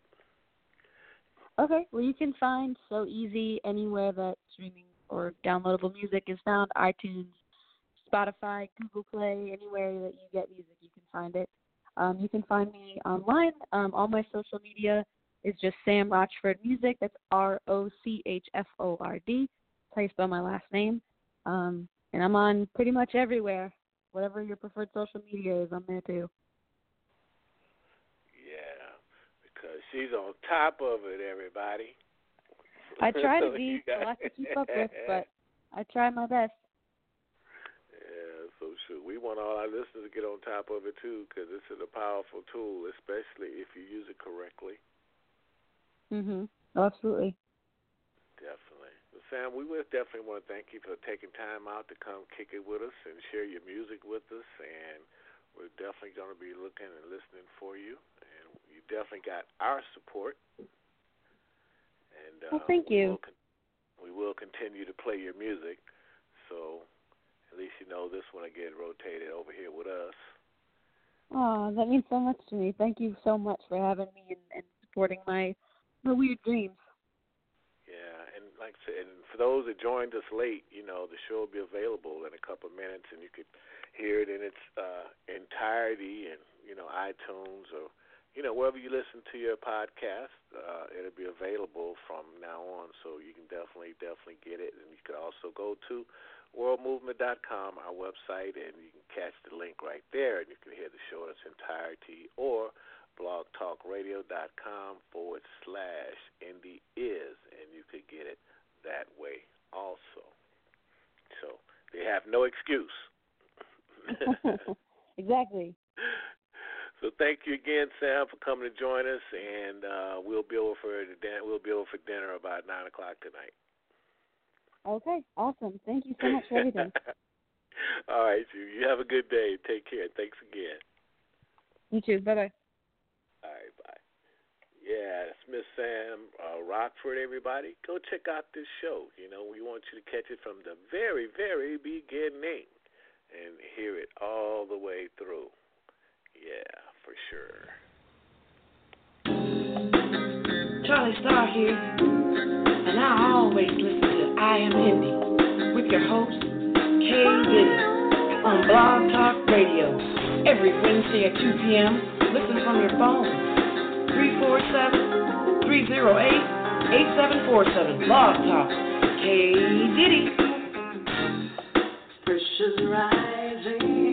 [1.58, 6.70] Okay, well, you can find So Easy anywhere that streaming or downloadable music is found
[6.76, 7.26] iTunes,
[8.10, 11.48] Spotify, Google Play, anywhere that you get music, you can find it.
[11.96, 13.52] Um, you can find me online.
[13.72, 15.04] Um, all my social media
[15.44, 16.96] is just Sam Rochford Music.
[17.00, 19.48] That's R O C H F O R D.
[19.96, 21.02] You spell my last name.
[21.50, 23.72] Um, and I'm on pretty much everywhere.
[24.12, 26.30] Whatever your preferred social media is, I'm there too.
[28.38, 28.86] Yeah,
[29.42, 31.94] because she's on top of it, everybody.
[33.00, 35.26] I try to be got- a lot to keep up with, but
[35.76, 36.52] I try my best.
[37.90, 39.02] Yeah, so sure.
[39.04, 41.82] We want all our listeners to get on top of it too, because this is
[41.82, 44.74] a powerful tool, especially if you use it correctly.
[46.12, 46.48] Mhm.
[46.76, 47.34] Absolutely.
[49.30, 52.50] Sam, we would definitely want to thank you for taking time out to come kick
[52.50, 54.50] it with us and share your music with us.
[54.58, 55.06] And
[55.54, 57.94] we're definitely going to be looking and listening for you.
[58.20, 60.34] And you definitely got our support.
[60.58, 63.14] And uh, Well, thank we you.
[63.14, 63.38] Will con-
[64.02, 65.78] we will continue to play your music.
[66.50, 66.82] So
[67.54, 70.18] at least you know this one will get rotated over here with us.
[71.30, 72.74] Oh, that means so much to me.
[72.76, 75.54] Thank you so much for having me and, and supporting my
[76.02, 76.74] my weird dreams.
[78.60, 81.54] Like I said, and for those that joined us late, you know, the show will
[81.56, 83.48] be available in a couple of minutes, and you could
[83.96, 87.88] hear it in its uh, entirety, and you know, iTunes or
[88.36, 92.92] you know wherever you listen to your podcast, uh, it'll be available from now on.
[93.00, 96.04] So you can definitely, definitely get it, and you can also go to
[96.52, 100.90] worldmovement.com, our website, and you can catch the link right there, and you can hear
[100.90, 102.74] the show in its entirety, or
[103.18, 108.38] blogtalkradio.com forward slash indie is, and you could get it
[108.84, 110.24] that way also.
[111.40, 111.58] So
[111.92, 112.92] they have no excuse.
[115.18, 115.74] exactly.
[117.00, 120.74] so thank you again, Sam, for coming to join us, and uh, we'll be over
[120.80, 123.54] for din- we'll be over for dinner about nine o'clock tonight.
[124.86, 125.78] Okay, awesome.
[125.84, 126.92] Thank you so much for everything.
[128.08, 128.62] All right, you.
[128.64, 129.56] You have a good day.
[129.66, 130.06] Take care.
[130.16, 130.80] Thanks again.
[131.90, 132.20] You too.
[132.24, 132.52] Bye bye.
[134.90, 137.78] Yeah, that's Miss Sam uh, Rochford, everybody.
[137.86, 139.06] Go check out this show.
[139.14, 142.66] You know, we want you to catch it from the very, very beginning
[143.30, 145.46] and hear it all the way through.
[146.34, 146.74] Yeah,
[147.06, 147.70] for sure.
[150.90, 155.14] Charlie Starr here, and I always listen to I Am Indi
[155.78, 157.78] with your host, Kay Diddy,
[158.42, 159.94] on Blog Talk Radio
[160.50, 161.94] every Wednesday at 2 p.m.
[162.34, 163.59] Listen from your phone.
[164.20, 166.60] 347 308
[166.92, 168.04] 8747.
[168.04, 168.68] Blog Talk.
[169.16, 169.52] Kay
[169.96, 170.36] Diddy.
[172.26, 174.09] Pressure's rising.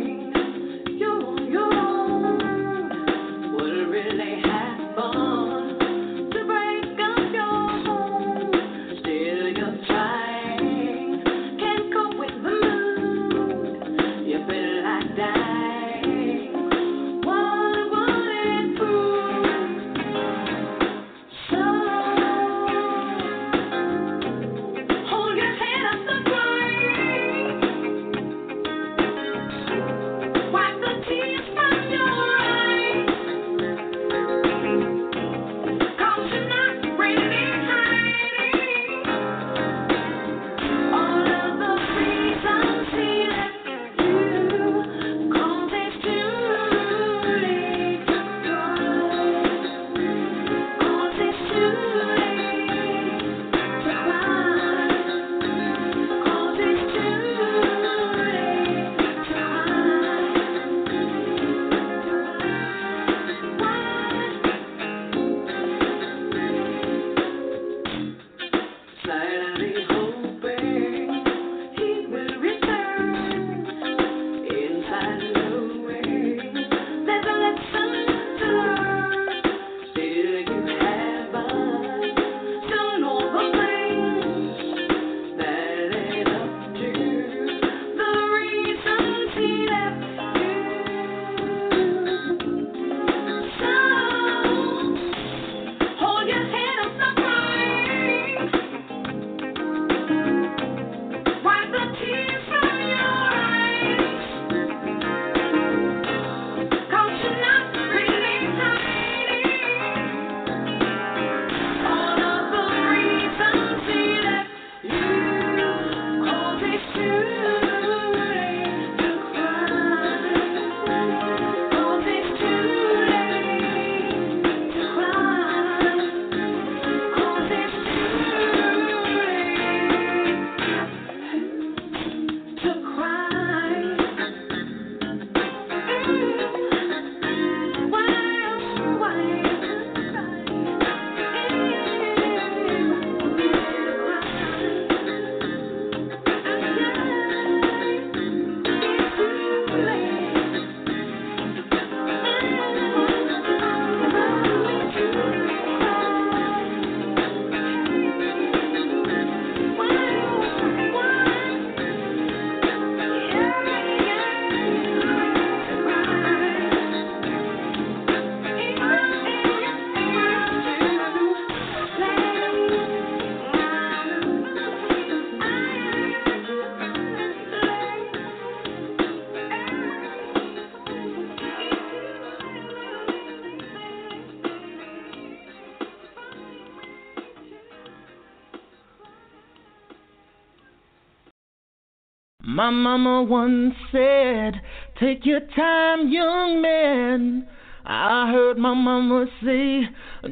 [192.68, 194.61] My mama once said,
[194.99, 197.47] Take your time, young man.
[197.86, 199.84] I heard my mama say,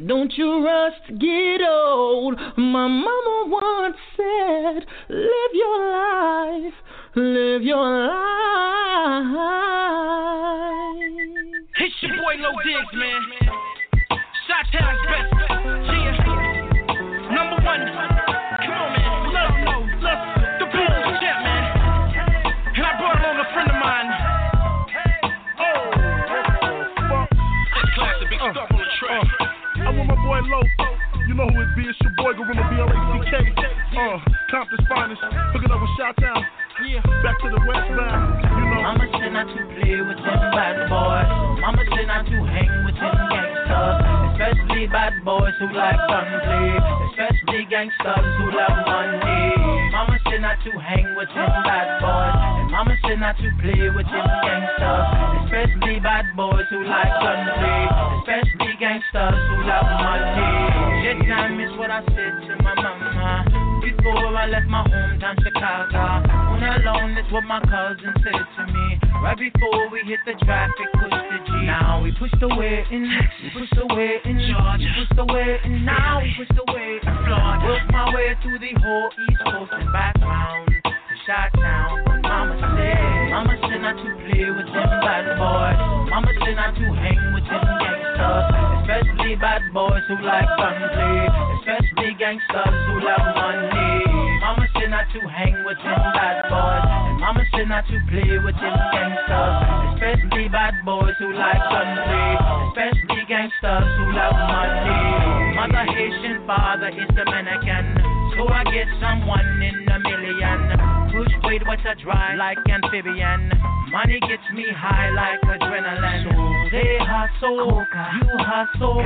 [0.05, 2.37] Don't you rush to get old.
[2.57, 6.73] My mama once said, Live your life,
[7.15, 8.65] live your life.
[11.79, 13.34] It's your boy Low Diggs, man.
[32.25, 33.63] Boy Gorilla B-L-A-C-K.
[34.01, 34.17] Uh,
[34.49, 35.21] Compton's finest.
[35.21, 36.41] Up with Shot-Town.
[36.81, 37.01] Yeah.
[37.21, 38.41] Back to the westbound.
[38.41, 38.81] You know.
[38.81, 41.61] Mama said not to play with them bad boys.
[41.61, 44.14] Mama said not to hang with them gangsters.
[44.45, 46.25] Especially bad boys who like fun.
[47.09, 49.57] Especially gangsters who love money.
[49.89, 52.35] Mama said not to hang with them bad boys.
[52.61, 55.05] And mama said not to play with them gangsters.
[55.49, 57.41] Especially bad boys who like fun.
[58.21, 61.09] Especially gangsters who love money.
[61.09, 63.81] This time is what I said to my mama.
[63.81, 68.99] Before I left my hometown Chicago, alone is what my cousin said to me.
[69.21, 71.51] Right before we hit the traffic, push the G.
[71.65, 73.03] Now we push the way in,
[73.43, 75.85] we push the way in Georgia, we push the way in.
[75.85, 77.65] Now we push the way in Florida.
[77.65, 82.21] Work my way through the whole East Coast and back round to Shot Town.
[82.21, 86.09] Mama said, Mama said not to play with them bad boys.
[86.09, 87.84] Mama said not to hang with them
[88.15, 91.27] gangsters, especially bad boys who like play,
[91.59, 94.05] especially gangsters who love money.
[94.39, 98.37] Mama said not to hang with them bad boys, and Mama said not to play
[98.39, 99.55] with them gangsters,
[99.95, 102.37] especially bad boys who like play,
[102.71, 105.55] especially gangsters who love money.
[105.55, 107.97] Mother Haitian, father is Dominican,
[108.37, 110.94] so I get someone in a million.
[111.15, 113.47] Push weight, what's a dry like amphibian.
[113.91, 116.27] Money gets me high like adrenaline.
[116.27, 118.99] So they hustle, you hustle,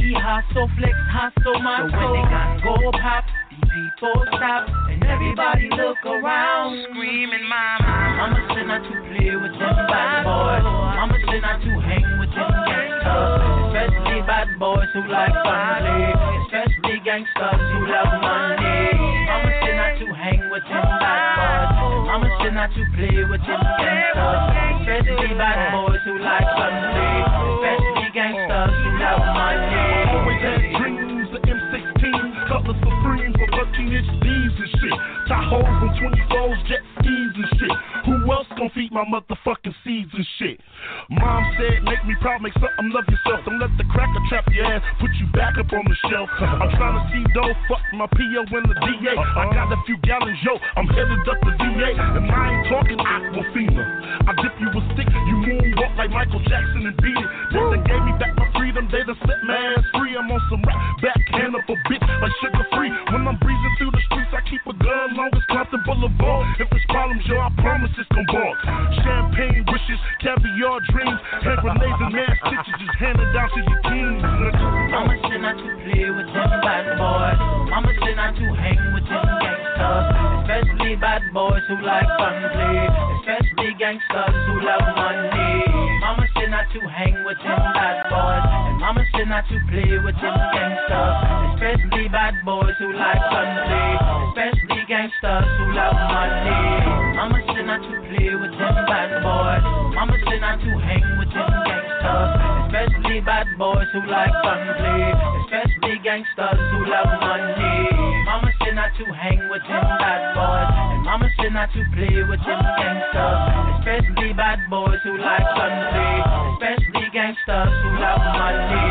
[0.00, 4.64] he hustle, flex hustle, my so when they gun go pop, the people stop.
[4.88, 7.92] And everybody look around, screaming, Mama.
[8.16, 10.64] Mama said not to play with them bad oh, oh, boys.
[10.64, 13.36] Oh, Mama said not to hang with them gangsters,
[13.68, 16.16] especially bad boys who like play,
[16.48, 18.96] especially gangsters who love money.
[19.28, 21.41] Mama said not to hang with them bad boys.
[22.12, 27.24] Mama said not to play with them gangsters, especially bad boys who like fun play,
[27.56, 30.01] especially gangsters who love money.
[33.42, 34.94] For 13 inch and shit.
[35.26, 37.74] Tahoes and 24s, jet skis and shit.
[38.06, 40.62] Who else gon' feed my motherfucking seeds and shit?
[41.10, 43.42] Mom said, make me proud, make something love yourself.
[43.42, 46.30] Don't let the cracker trap your ass, put you back up on the shelf.
[46.38, 49.14] I'm trying to see dough, fuck my PO and the DA.
[49.18, 51.90] I got a few gallons, yo, I'm headed up the VA.
[51.98, 53.84] And I ain't talking Aquafina.
[54.22, 57.28] I dip you a stick, you moonwalk like Michael Jackson and beat it.
[57.50, 60.14] Then they gave me back my freedom, they done set my ass free.
[60.14, 61.31] I'm on some rap, backhand
[61.62, 62.90] up a bitch like sugar free.
[63.12, 66.58] When I'm breezing through the streets, I keep a gun long as Compton Boulevard.
[66.58, 68.54] If it's problems, yo, I promise it's gon' ball.
[69.02, 74.22] Champagne wishes, caviar dreams, hand grenades and mass stitches just handed down to your teens.
[74.90, 77.38] Mama said not to play with them bad boys.
[77.70, 80.06] Mama said not to hang with them gangsters,
[80.42, 82.78] especially bad boys who like fun play,
[83.22, 85.71] especially gangsters who love money.
[86.62, 90.38] Not to hang with them bad boys, and Mama said not to play with them
[90.54, 93.98] gangsters, especially bad boys who like play,
[94.30, 97.18] especially gangsters who love money.
[97.18, 99.64] Mama said not to play with them bad boys.
[99.90, 102.30] Mama said not to hang with them gangsters,
[102.70, 105.02] especially bad boys who like play,
[105.42, 107.81] especially gangsters who love money.
[108.92, 112.60] Not to hang with them bad boys, and Mama said not to play with them
[112.76, 113.40] gangsters,
[113.80, 116.20] especially bad boys who like play,
[116.52, 118.84] especially gangsters who love money.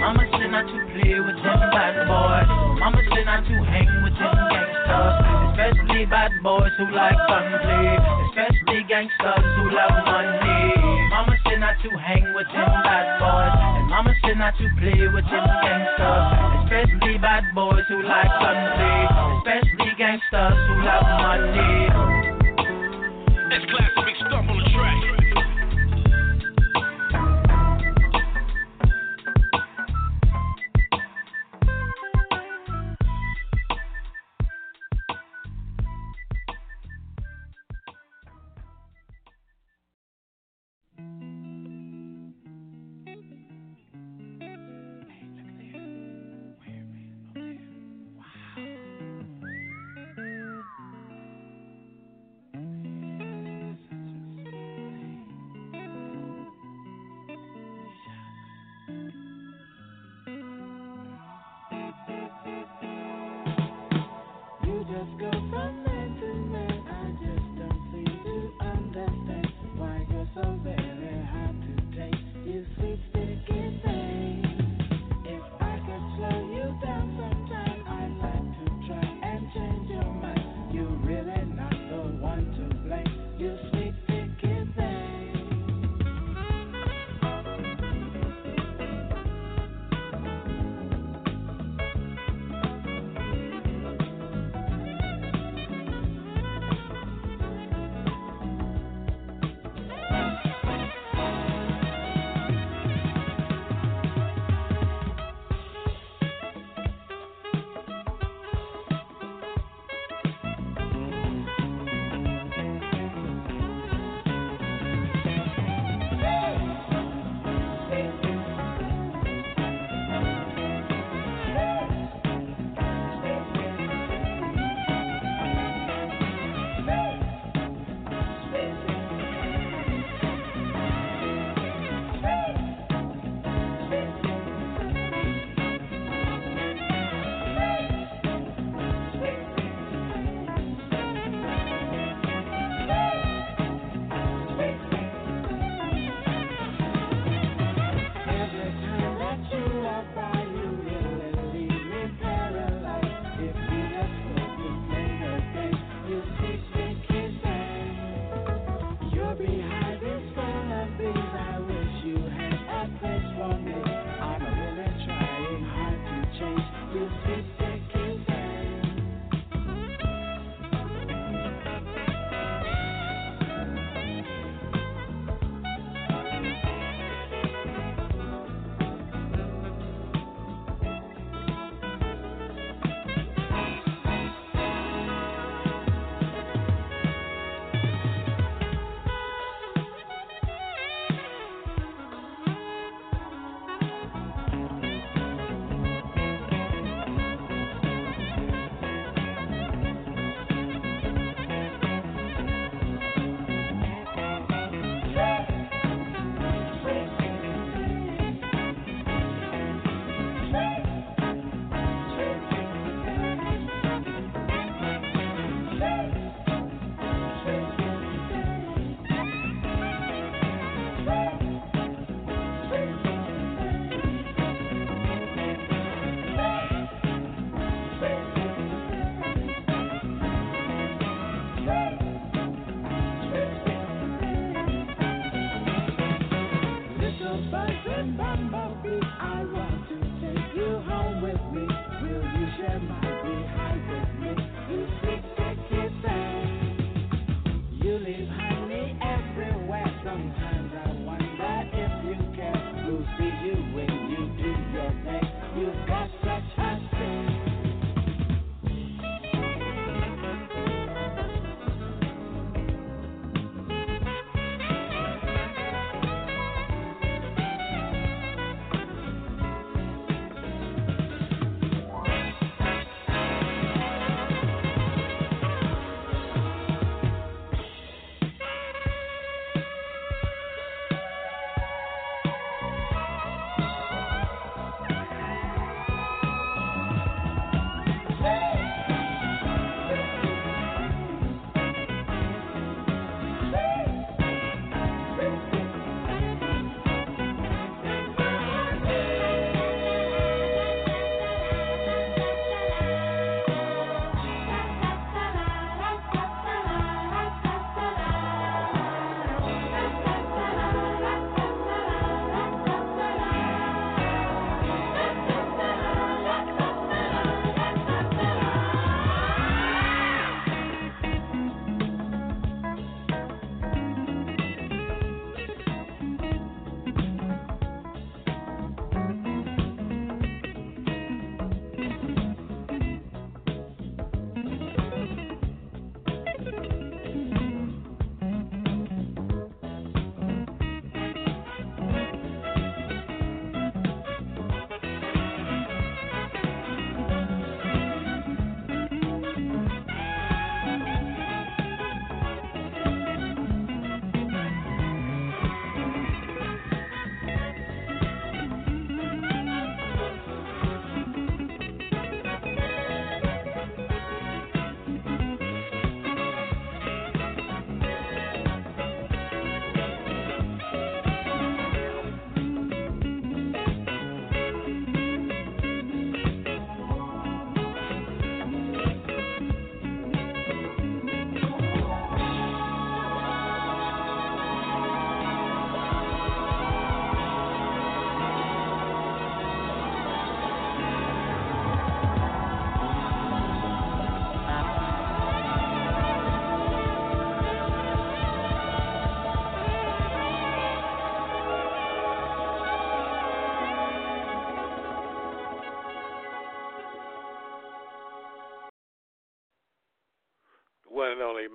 [0.00, 2.48] Mama said not to play with them bad boys.
[2.80, 5.14] Mama said not to hang with them gangsters,
[5.52, 7.92] especially bad boys who like play,
[8.32, 10.80] especially gangsters who love money.
[11.12, 14.96] Mama said not to hang with them bad boys, and Mama said not to play
[15.12, 16.24] with them gangsters,
[16.64, 19.11] especially bad boys who like especially
[20.02, 21.86] gangsters who love money.
[23.50, 25.21] The track.